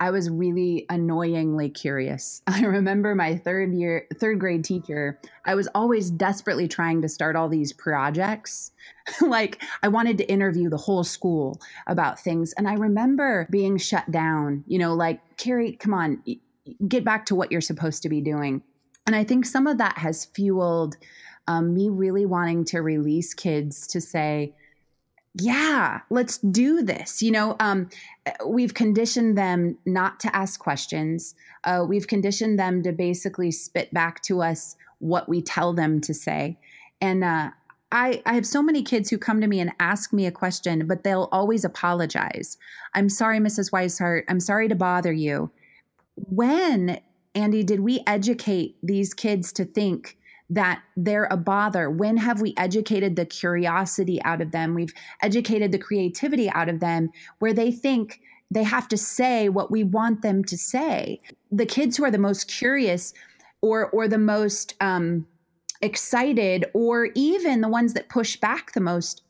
I 0.00 0.10
was 0.10 0.30
really 0.30 0.86
annoyingly 0.88 1.70
curious. 1.70 2.42
I 2.46 2.60
remember 2.62 3.14
my 3.14 3.36
third 3.36 3.72
year, 3.74 4.06
third 4.14 4.38
grade 4.38 4.64
teacher, 4.64 5.18
I 5.44 5.54
was 5.54 5.68
always 5.74 6.10
desperately 6.10 6.68
trying 6.68 7.02
to 7.02 7.08
start 7.08 7.36
all 7.36 7.48
these 7.48 7.72
projects. 7.72 8.70
like 9.20 9.62
I 9.82 9.88
wanted 9.88 10.18
to 10.18 10.30
interview 10.30 10.68
the 10.68 10.76
whole 10.76 11.04
school 11.04 11.60
about 11.86 12.20
things. 12.20 12.52
And 12.54 12.68
I 12.68 12.74
remember 12.74 13.46
being 13.50 13.76
shut 13.76 14.10
down, 14.10 14.64
you 14.66 14.78
know, 14.78 14.94
like, 14.94 15.20
Carrie, 15.36 15.72
come 15.72 15.94
on, 15.94 16.22
get 16.86 17.04
back 17.04 17.26
to 17.26 17.34
what 17.34 17.50
you're 17.50 17.60
supposed 17.60 18.02
to 18.02 18.08
be 18.08 18.20
doing. 18.20 18.62
And 19.06 19.16
I 19.16 19.24
think 19.24 19.46
some 19.46 19.66
of 19.66 19.78
that 19.78 19.98
has 19.98 20.26
fueled 20.26 20.96
um, 21.46 21.74
me 21.74 21.88
really 21.88 22.26
wanting 22.26 22.64
to 22.66 22.82
release 22.82 23.32
kids 23.32 23.86
to 23.88 24.00
say, 24.00 24.52
yeah, 25.40 26.00
let's 26.10 26.38
do 26.38 26.82
this. 26.82 27.22
You 27.22 27.30
know, 27.30 27.56
um, 27.60 27.88
we've 28.46 28.74
conditioned 28.74 29.36
them 29.36 29.78
not 29.86 30.20
to 30.20 30.34
ask 30.34 30.58
questions. 30.58 31.34
Uh, 31.64 31.84
we've 31.86 32.06
conditioned 32.06 32.58
them 32.58 32.82
to 32.82 32.92
basically 32.92 33.50
spit 33.50 33.92
back 33.92 34.22
to 34.22 34.42
us 34.42 34.76
what 34.98 35.28
we 35.28 35.42
tell 35.42 35.72
them 35.72 36.00
to 36.02 36.14
say. 36.14 36.58
And 37.00 37.22
uh, 37.22 37.50
I, 37.92 38.22
I 38.26 38.34
have 38.34 38.46
so 38.46 38.62
many 38.62 38.82
kids 38.82 39.10
who 39.10 39.18
come 39.18 39.40
to 39.40 39.46
me 39.46 39.60
and 39.60 39.72
ask 39.80 40.12
me 40.12 40.26
a 40.26 40.32
question, 40.32 40.86
but 40.86 41.04
they'll 41.04 41.28
always 41.30 41.64
apologize. 41.64 42.58
I'm 42.94 43.08
sorry, 43.08 43.38
Mrs. 43.38 43.70
Weishart. 43.70 44.24
I'm 44.28 44.40
sorry 44.40 44.68
to 44.68 44.74
bother 44.74 45.12
you. 45.12 45.50
When, 46.16 47.00
Andy, 47.34 47.62
did 47.62 47.80
we 47.80 48.02
educate 48.06 48.76
these 48.82 49.14
kids 49.14 49.52
to 49.52 49.64
think 49.64 50.18
that 50.50 50.82
they're 50.96 51.28
a 51.30 51.36
bother? 51.36 51.90
When 51.90 52.16
have 52.16 52.40
we 52.40 52.54
educated 52.56 53.16
the 53.16 53.26
curiosity 53.26 54.22
out 54.22 54.40
of 54.40 54.52
them? 54.52 54.74
We've 54.74 54.94
educated 55.22 55.72
the 55.72 55.78
creativity 55.78 56.50
out 56.50 56.68
of 56.68 56.80
them 56.80 57.10
where 57.38 57.52
they 57.52 57.70
think 57.70 58.20
they 58.50 58.62
have 58.62 58.88
to 58.88 58.96
say 58.96 59.48
what 59.48 59.70
we 59.70 59.84
want 59.84 60.22
them 60.22 60.42
to 60.44 60.56
say. 60.56 61.20
The 61.50 61.66
kids 61.66 61.96
who 61.96 62.04
are 62.04 62.10
the 62.10 62.18
most 62.18 62.48
curious 62.48 63.12
or 63.60 63.90
or 63.90 64.08
the 64.08 64.18
most 64.18 64.74
um, 64.80 65.26
excited 65.82 66.64
or 66.74 67.08
even 67.14 67.60
the 67.60 67.68
ones 67.68 67.94
that 67.94 68.08
push 68.08 68.36
back 68.36 68.72
the 68.72 68.80
most 68.80 69.22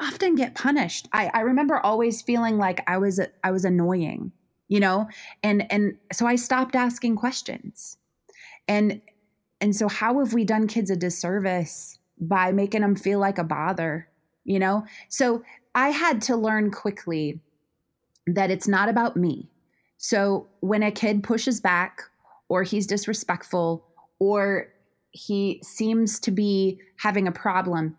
often 0.00 0.34
get 0.34 0.54
punished. 0.54 1.08
I, 1.12 1.30
I 1.34 1.40
remember 1.40 1.78
always 1.78 2.22
feeling 2.22 2.58
like 2.58 2.82
I 2.86 2.98
was 2.98 3.20
I 3.44 3.50
was 3.50 3.64
annoying, 3.64 4.32
you 4.68 4.80
know, 4.80 5.08
and 5.42 5.70
and 5.70 5.96
so 6.12 6.26
I 6.26 6.36
stopped 6.36 6.76
asking 6.76 7.16
questions. 7.16 7.96
And 8.68 9.00
and 9.60 9.76
so, 9.76 9.88
how 9.88 10.18
have 10.20 10.32
we 10.32 10.44
done 10.44 10.66
kids 10.66 10.90
a 10.90 10.96
disservice 10.96 11.98
by 12.18 12.52
making 12.52 12.80
them 12.80 12.96
feel 12.96 13.18
like 13.18 13.38
a 13.38 13.44
bother? 13.44 14.08
You 14.44 14.58
know? 14.58 14.84
So, 15.08 15.42
I 15.74 15.90
had 15.90 16.22
to 16.22 16.36
learn 16.36 16.70
quickly 16.70 17.40
that 18.26 18.50
it's 18.50 18.68
not 18.68 18.88
about 18.88 19.16
me. 19.16 19.50
So, 19.98 20.48
when 20.60 20.82
a 20.82 20.90
kid 20.90 21.22
pushes 21.22 21.60
back 21.60 22.02
or 22.48 22.62
he's 22.62 22.86
disrespectful 22.86 23.84
or 24.18 24.68
he 25.12 25.60
seems 25.62 26.18
to 26.20 26.30
be 26.30 26.80
having 26.96 27.28
a 27.28 27.32
problem, 27.32 27.96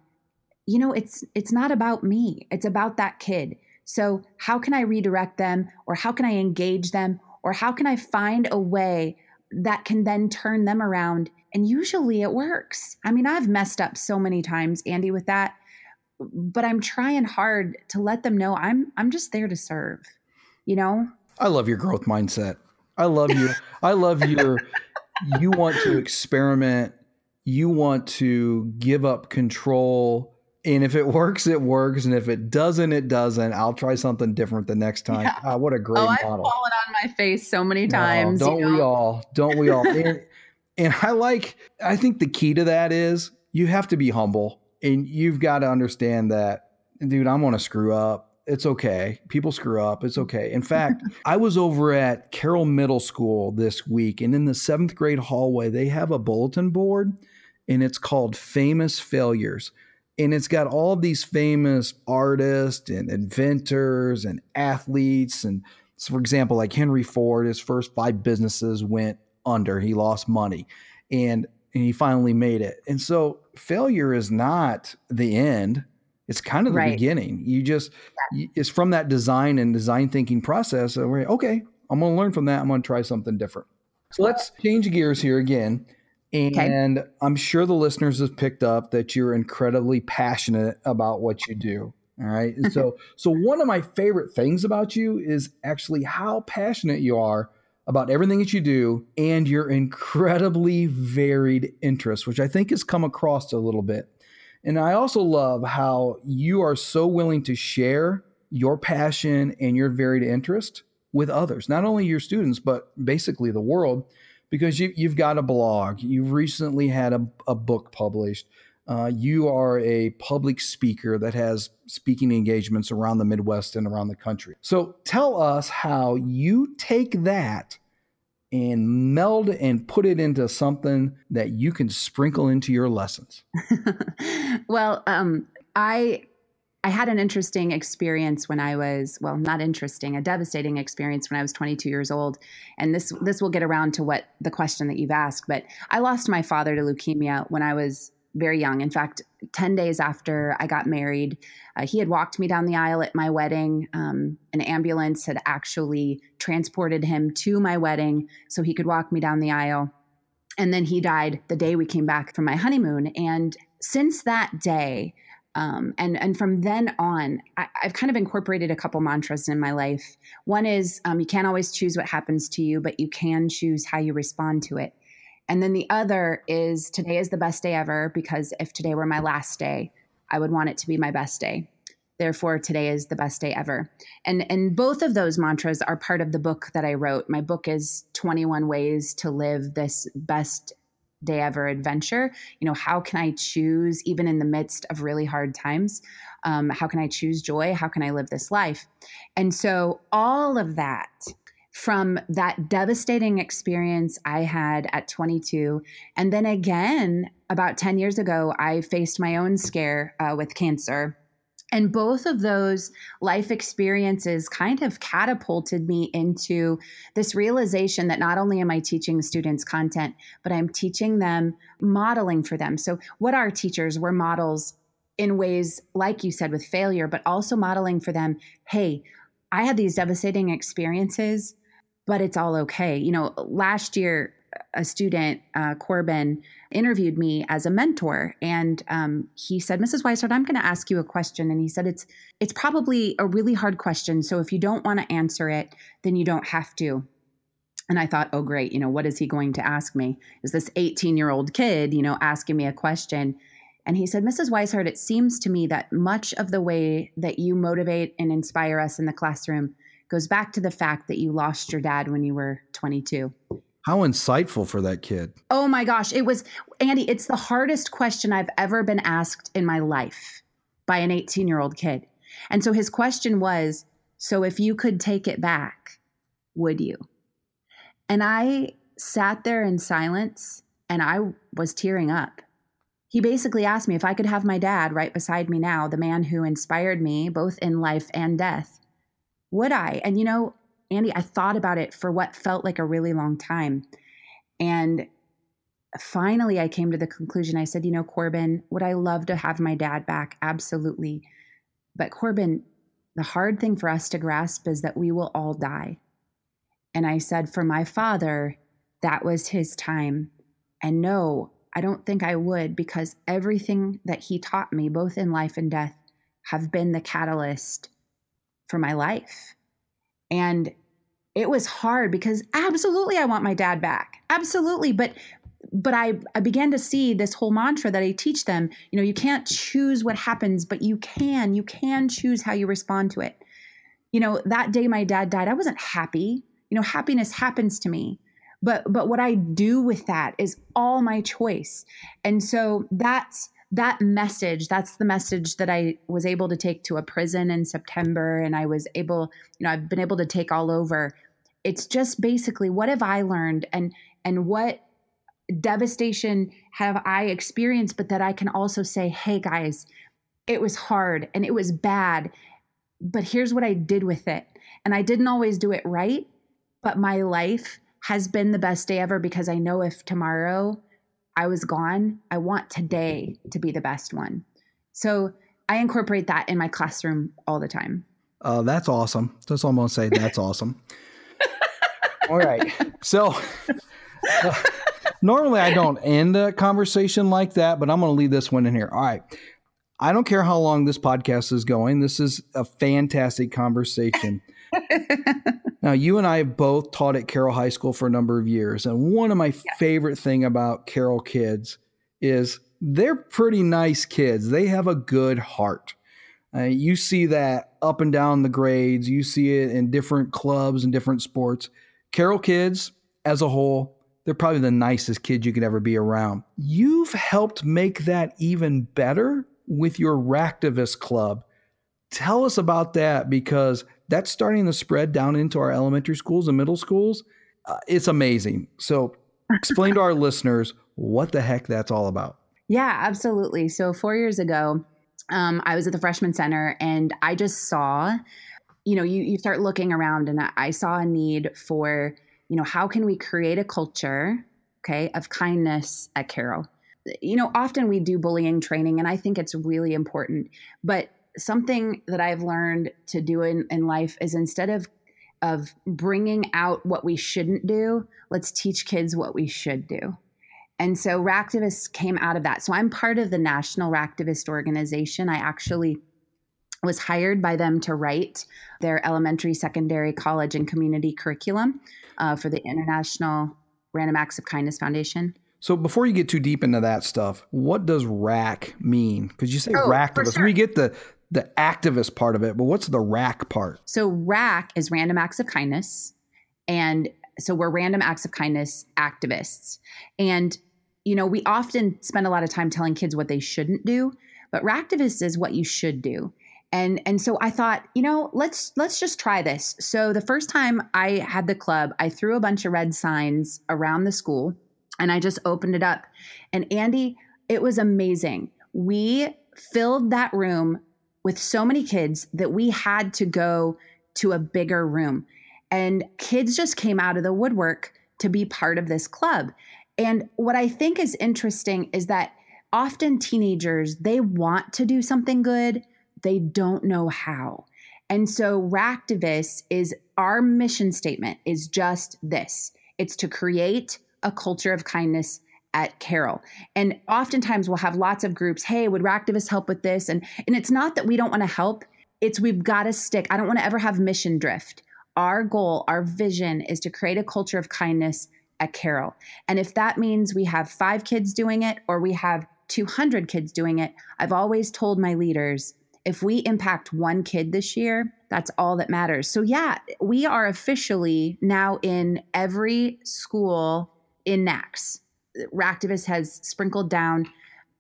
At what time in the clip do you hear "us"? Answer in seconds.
125.41-125.69, 258.79-258.99, 303.89-304.09, 422.43-422.57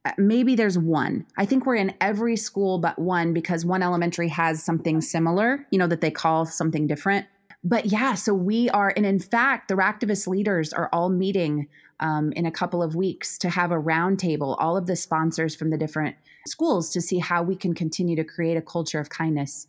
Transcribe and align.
Uh, 0.05 0.11
maybe 0.17 0.55
there's 0.55 0.77
one. 0.77 1.25
I 1.37 1.45
think 1.45 1.65
we're 1.65 1.75
in 1.75 1.93
every 2.01 2.35
school 2.35 2.79
but 2.79 2.97
one 2.97 3.33
because 3.33 3.65
one 3.65 3.83
elementary 3.83 4.29
has 4.29 4.63
something 4.63 5.01
similar, 5.01 5.65
you 5.71 5.77
know, 5.77 5.87
that 5.87 6.01
they 6.01 6.11
call 6.11 6.45
something 6.45 6.87
different. 6.87 7.27
But 7.63 7.87
yeah, 7.87 8.15
so 8.15 8.33
we 8.33 8.69
are, 8.71 8.91
and 8.95 9.05
in 9.05 9.19
fact, 9.19 9.67
the 9.67 9.75
Ractivist 9.75 10.27
leaders 10.27 10.73
are 10.73 10.89
all 10.91 11.09
meeting 11.09 11.67
um, 11.99 12.31
in 12.31 12.47
a 12.47 12.51
couple 12.51 12.81
of 12.81 12.95
weeks 12.95 13.37
to 13.37 13.49
have 13.49 13.71
a 13.71 13.75
roundtable, 13.75 14.55
all 14.59 14.75
of 14.75 14.87
the 14.87 14.95
sponsors 14.95 15.55
from 15.55 15.69
the 15.69 15.77
different 15.77 16.15
schools 16.47 16.89
to 16.91 17.01
see 17.01 17.19
how 17.19 17.43
we 17.43 17.55
can 17.55 17.75
continue 17.75 18.15
to 18.15 18.23
create 18.23 18.57
a 18.57 18.61
culture 18.61 18.99
of 18.99 19.09
kindness 19.09 19.67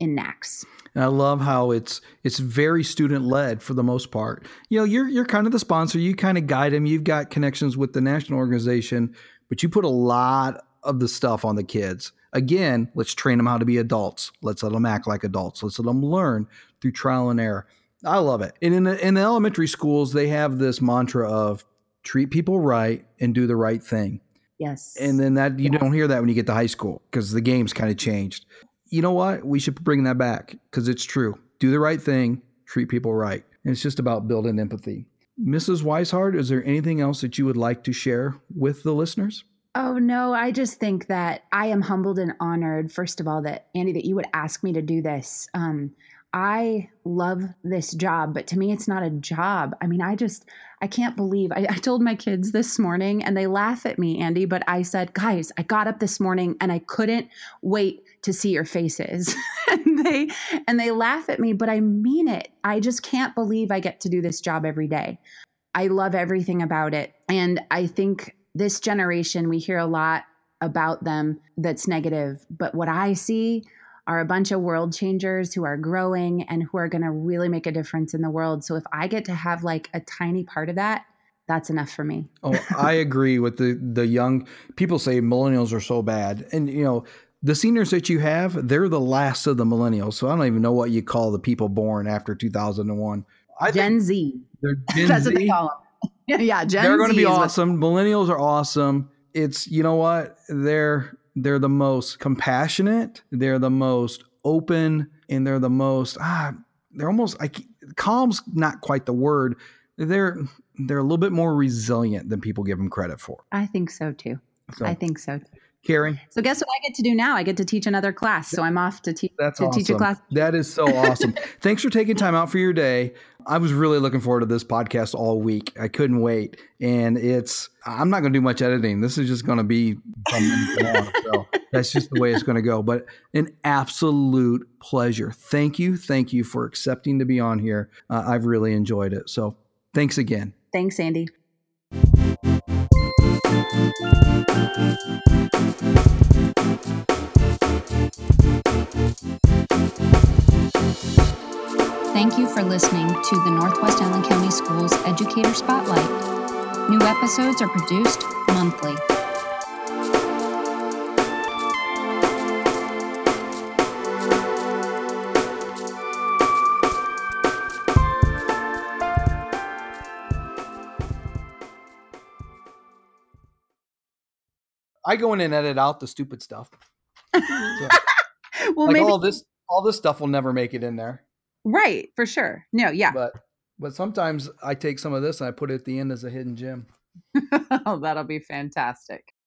in 0.00 0.16
NACS. 0.16 0.64
And 0.94 1.02
I 1.02 1.08
love 1.08 1.40
how 1.40 1.70
it's 1.70 2.00
it's 2.22 2.38
very 2.38 2.84
student 2.84 3.24
led 3.24 3.62
for 3.62 3.74
the 3.74 3.82
most 3.82 4.10
part. 4.10 4.46
You 4.68 4.78
know, 4.78 4.84
you're 4.84 5.08
you're 5.08 5.24
kind 5.24 5.46
of 5.46 5.52
the 5.52 5.58
sponsor. 5.58 5.98
You 5.98 6.14
kind 6.14 6.38
of 6.38 6.46
guide 6.46 6.72
them. 6.72 6.86
You've 6.86 7.04
got 7.04 7.30
connections 7.30 7.76
with 7.76 7.92
the 7.92 8.00
national 8.00 8.38
organization, 8.38 9.14
but 9.48 9.62
you 9.62 9.68
put 9.68 9.84
a 9.84 9.88
lot 9.88 10.64
of 10.82 11.00
the 11.00 11.08
stuff 11.08 11.44
on 11.44 11.56
the 11.56 11.64
kids. 11.64 12.12
Again, 12.32 12.90
let's 12.94 13.14
train 13.14 13.38
them 13.38 13.46
how 13.46 13.58
to 13.58 13.64
be 13.64 13.78
adults. 13.78 14.32
Let's 14.42 14.62
let 14.62 14.72
them 14.72 14.86
act 14.86 15.06
like 15.06 15.24
adults. 15.24 15.62
Let's 15.62 15.78
let 15.78 15.86
them 15.86 16.04
learn 16.04 16.46
through 16.80 16.92
trial 16.92 17.30
and 17.30 17.40
error. 17.40 17.66
I 18.04 18.18
love 18.18 18.42
it. 18.42 18.54
And 18.60 18.74
in 18.74 18.84
the, 18.84 19.06
in 19.06 19.14
the 19.14 19.20
elementary 19.22 19.68
schools, 19.68 20.12
they 20.12 20.28
have 20.28 20.58
this 20.58 20.82
mantra 20.82 21.30
of 21.30 21.64
treat 22.02 22.30
people 22.30 22.60
right 22.60 23.04
and 23.18 23.34
do 23.34 23.46
the 23.46 23.56
right 23.56 23.82
thing. 23.82 24.20
Yes. 24.58 24.96
And 25.00 25.18
then 25.18 25.34
that 25.34 25.58
you 25.58 25.70
don't 25.70 25.92
hear 25.92 26.06
that 26.08 26.20
when 26.20 26.28
you 26.28 26.34
get 26.34 26.46
to 26.46 26.54
high 26.54 26.66
school 26.66 27.02
because 27.10 27.32
the 27.32 27.40
game's 27.40 27.72
kind 27.72 27.90
of 27.90 27.96
changed 27.96 28.46
you 28.94 29.02
know 29.02 29.12
what? 29.12 29.44
We 29.44 29.58
should 29.58 29.82
bring 29.82 30.04
that 30.04 30.18
back 30.18 30.56
because 30.70 30.88
it's 30.88 31.04
true. 31.04 31.36
Do 31.58 31.72
the 31.72 31.80
right 31.80 32.00
thing, 32.00 32.40
treat 32.64 32.88
people 32.88 33.12
right. 33.12 33.44
And 33.64 33.72
it's 33.72 33.82
just 33.82 33.98
about 33.98 34.28
building 34.28 34.60
empathy. 34.60 35.06
Mrs. 35.42 35.82
Weishart, 35.82 36.38
is 36.38 36.48
there 36.48 36.64
anything 36.64 37.00
else 37.00 37.20
that 37.22 37.36
you 37.36 37.44
would 37.44 37.56
like 37.56 37.82
to 37.84 37.92
share 37.92 38.36
with 38.54 38.84
the 38.84 38.92
listeners? 38.92 39.42
Oh, 39.74 39.98
no. 39.98 40.32
I 40.32 40.52
just 40.52 40.78
think 40.78 41.08
that 41.08 41.42
I 41.50 41.66
am 41.66 41.82
humbled 41.82 42.20
and 42.20 42.34
honored, 42.38 42.92
first 42.92 43.18
of 43.18 43.26
all, 43.26 43.42
that 43.42 43.66
Andy, 43.74 43.92
that 43.94 44.04
you 44.04 44.14
would 44.14 44.28
ask 44.32 44.62
me 44.62 44.72
to 44.74 44.82
do 44.82 45.02
this. 45.02 45.48
Um, 45.54 45.90
I 46.34 46.90
love 47.04 47.44
this 47.62 47.92
job, 47.92 48.34
but 48.34 48.48
to 48.48 48.58
me, 48.58 48.72
it's 48.72 48.88
not 48.88 49.04
a 49.04 49.10
job. 49.10 49.76
I 49.80 49.86
mean, 49.86 50.02
I 50.02 50.16
just, 50.16 50.44
I 50.82 50.88
can't 50.88 51.14
believe 51.14 51.52
I, 51.52 51.64
I, 51.70 51.76
told 51.76 52.02
my 52.02 52.16
kids 52.16 52.50
this 52.50 52.76
morning 52.76 53.22
and 53.22 53.36
they 53.36 53.46
laugh 53.46 53.86
at 53.86 54.00
me, 54.00 54.18
Andy, 54.18 54.44
but 54.44 54.64
I 54.66 54.82
said, 54.82 55.14
guys, 55.14 55.52
I 55.56 55.62
got 55.62 55.86
up 55.86 56.00
this 56.00 56.18
morning 56.18 56.56
and 56.60 56.72
I 56.72 56.80
couldn't 56.80 57.28
wait 57.62 58.02
to 58.22 58.32
see 58.32 58.50
your 58.50 58.64
faces. 58.64 59.32
and 59.70 60.04
they, 60.04 60.28
and 60.66 60.80
they 60.80 60.90
laugh 60.90 61.28
at 61.28 61.38
me, 61.38 61.52
but 61.52 61.68
I 61.68 61.78
mean 61.78 62.26
it. 62.26 62.48
I 62.64 62.80
just 62.80 63.04
can't 63.04 63.32
believe 63.36 63.70
I 63.70 63.78
get 63.78 64.00
to 64.00 64.08
do 64.08 64.20
this 64.20 64.40
job 64.40 64.66
every 64.66 64.88
day. 64.88 65.20
I 65.72 65.86
love 65.86 66.16
everything 66.16 66.62
about 66.62 66.94
it. 66.94 67.14
And 67.28 67.60
I 67.70 67.86
think 67.86 68.34
this 68.56 68.80
generation, 68.80 69.48
we 69.48 69.58
hear 69.58 69.78
a 69.78 69.86
lot 69.86 70.24
about 70.60 71.04
them 71.04 71.38
that's 71.56 71.86
negative. 71.86 72.44
But 72.50 72.74
what 72.74 72.88
I 72.88 73.12
see 73.12 73.62
are 74.06 74.20
a 74.20 74.24
bunch 74.24 74.52
of 74.52 74.60
world 74.60 74.94
changers 74.94 75.54
who 75.54 75.64
are 75.64 75.76
growing 75.76 76.42
and 76.44 76.62
who 76.62 76.78
are 76.78 76.88
going 76.88 77.02
to 77.02 77.10
really 77.10 77.48
make 77.48 77.66
a 77.66 77.72
difference 77.72 78.12
in 78.14 78.20
the 78.20 78.30
world. 78.30 78.64
So 78.64 78.76
if 78.76 78.84
I 78.92 79.06
get 79.06 79.24
to 79.26 79.34
have 79.34 79.64
like 79.64 79.88
a 79.94 80.00
tiny 80.00 80.44
part 80.44 80.68
of 80.68 80.76
that, 80.76 81.06
that's 81.46 81.70
enough 81.70 81.90
for 81.90 82.04
me. 82.04 82.28
oh, 82.42 82.58
I 82.76 82.92
agree 83.06 83.38
with 83.38 83.58
the 83.58 83.74
the 83.74 84.06
young 84.06 84.46
people 84.76 84.98
say 84.98 85.20
millennials 85.20 85.72
are 85.72 85.80
so 85.80 86.02
bad. 86.02 86.46
And 86.52 86.70
you 86.70 86.84
know, 86.84 87.04
the 87.42 87.54
seniors 87.54 87.90
that 87.90 88.08
you 88.08 88.20
have, 88.20 88.68
they're 88.68 88.88
the 88.88 89.00
last 89.00 89.46
of 89.46 89.58
the 89.58 89.64
millennials. 89.64 90.14
So 90.14 90.28
I 90.28 90.36
don't 90.36 90.46
even 90.46 90.62
know 90.62 90.72
what 90.72 90.90
you 90.90 91.02
call 91.02 91.30
the 91.30 91.38
people 91.38 91.68
born 91.68 92.06
after 92.06 92.34
2001. 92.34 93.26
I 93.60 93.70
Gen 93.70 94.00
Z. 94.00 94.40
They're 94.62 94.76
Gen 94.94 95.08
That's 95.08 95.24
Z. 95.24 95.30
what 95.30 95.38
they 95.38 95.48
call 95.48 95.84
them. 96.26 96.40
yeah, 96.40 96.64
Gen 96.64 96.82
They're 96.82 96.96
going 96.96 97.10
to 97.10 97.16
be 97.16 97.26
awesome. 97.26 97.78
Millennials 97.78 98.30
are 98.30 98.40
awesome. 98.40 99.10
It's 99.34 99.66
you 99.66 99.82
know 99.82 99.96
what? 99.96 100.38
They're 100.48 101.18
they're 101.34 101.58
the 101.58 101.68
most 101.68 102.18
compassionate, 102.20 103.22
they're 103.30 103.58
the 103.58 103.70
most 103.70 104.24
open, 104.44 105.10
and 105.28 105.46
they're 105.46 105.58
the 105.58 105.70
most 105.70 106.16
ah, 106.20 106.52
they're 106.92 107.08
almost 107.08 107.38
like 107.40 107.62
calm's 107.96 108.42
not 108.52 108.80
quite 108.80 109.06
the 109.06 109.12
word. 109.12 109.56
They're 109.96 110.38
they're 110.86 110.98
a 110.98 111.02
little 111.02 111.18
bit 111.18 111.32
more 111.32 111.54
resilient 111.54 112.28
than 112.28 112.40
people 112.40 112.64
give 112.64 112.78
them 112.78 112.90
credit 112.90 113.20
for. 113.20 113.44
I 113.52 113.66
think 113.66 113.90
so 113.90 114.12
too. 114.12 114.38
So, 114.76 114.86
I 114.86 114.94
think 114.94 115.18
so. 115.18 115.38
Too. 115.38 115.44
Carrie. 115.84 116.20
So 116.30 116.42
guess 116.42 116.60
what 116.60 116.68
I 116.68 116.86
get 116.86 116.94
to 116.96 117.02
do 117.02 117.14
now? 117.14 117.36
I 117.36 117.42
get 117.42 117.56
to 117.58 117.64
teach 117.64 117.86
another 117.86 118.12
class. 118.12 118.50
So 118.50 118.62
I'm 118.62 118.78
off 118.78 119.02
to, 119.02 119.12
te- 119.12 119.32
That's 119.38 119.58
to 119.58 119.66
awesome. 119.66 119.80
teach 119.82 119.90
a 119.90 119.96
class. 119.96 120.20
That 120.30 120.54
is 120.54 120.72
so 120.72 120.84
awesome. 120.96 121.34
Thanks 121.60 121.82
for 121.82 121.90
taking 121.90 122.16
time 122.16 122.34
out 122.34 122.50
for 122.50 122.58
your 122.58 122.72
day. 122.72 123.14
I 123.46 123.58
was 123.58 123.72
really 123.72 123.98
looking 123.98 124.20
forward 124.20 124.40
to 124.40 124.46
this 124.46 124.64
podcast 124.64 125.14
all 125.14 125.40
week. 125.40 125.72
I 125.78 125.88
couldn't 125.88 126.20
wait. 126.20 126.56
And 126.80 127.18
it's 127.18 127.68
I'm 127.84 128.08
not 128.08 128.20
going 128.20 128.32
to 128.32 128.38
do 128.38 128.42
much 128.42 128.62
editing. 128.62 129.00
This 129.02 129.18
is 129.18 129.28
just 129.28 129.44
going 129.44 129.58
to 129.58 129.64
be 129.64 129.96
long. 130.32 131.10
So 131.24 131.46
that's 131.72 131.92
just 131.92 132.10
the 132.10 132.20
way 132.20 132.32
it's 132.32 132.44
going 132.44 132.56
to 132.56 132.62
go. 132.62 132.82
But 132.82 133.06
an 133.34 133.54
absolute 133.64 134.68
pleasure. 134.80 135.32
Thank 135.32 135.78
you. 135.78 135.96
Thank 135.96 136.32
you 136.32 136.44
for 136.44 136.64
accepting 136.64 137.18
to 137.18 137.24
be 137.24 137.40
on 137.40 137.58
here. 137.58 137.90
Uh, 138.08 138.22
I've 138.26 138.44
really 138.46 138.72
enjoyed 138.72 139.12
it. 139.12 139.28
So 139.28 139.56
thanks 139.92 140.16
again. 140.16 140.54
Thanks, 140.72 141.00
Andy. 141.00 141.28
Thank 143.84 143.92
you 152.38 152.48
for 152.48 152.62
listening 152.62 153.08
to 153.08 153.36
the 153.44 153.50
Northwest 153.50 154.00
Allen 154.00 154.22
County 154.22 154.50
Schools 154.50 154.94
Educator 155.04 155.52
Spotlight. 155.52 156.88
New 156.88 157.02
episodes 157.02 157.60
are 157.60 157.68
produced 157.68 158.22
monthly. 158.48 159.13
I 175.06 175.16
go 175.16 175.32
in 175.32 175.40
and 175.40 175.52
edit 175.52 175.78
out 175.78 176.00
the 176.00 176.06
stupid 176.06 176.42
stuff. 176.42 176.70
So, 177.34 177.40
well, 178.76 178.86
like 178.86 178.94
maybe 178.94 179.04
all 179.04 179.18
this 179.18 179.44
all 179.68 179.82
this 179.82 179.96
stuff 179.96 180.20
will 180.20 180.28
never 180.28 180.52
make 180.52 180.74
it 180.74 180.84
in 180.84 180.96
there. 180.96 181.24
Right, 181.64 182.10
for 182.16 182.26
sure. 182.26 182.64
No, 182.72 182.90
yeah. 182.90 183.12
But 183.12 183.32
but 183.78 183.94
sometimes 183.94 184.48
I 184.62 184.74
take 184.74 184.98
some 184.98 185.12
of 185.12 185.22
this 185.22 185.40
and 185.40 185.48
I 185.48 185.50
put 185.50 185.70
it 185.70 185.74
at 185.74 185.84
the 185.84 185.98
end 185.98 186.12
as 186.12 186.24
a 186.24 186.30
hidden 186.30 186.56
gem. 186.56 186.86
oh, 187.86 187.98
that'll 187.98 188.24
be 188.24 188.38
fantastic. 188.38 189.33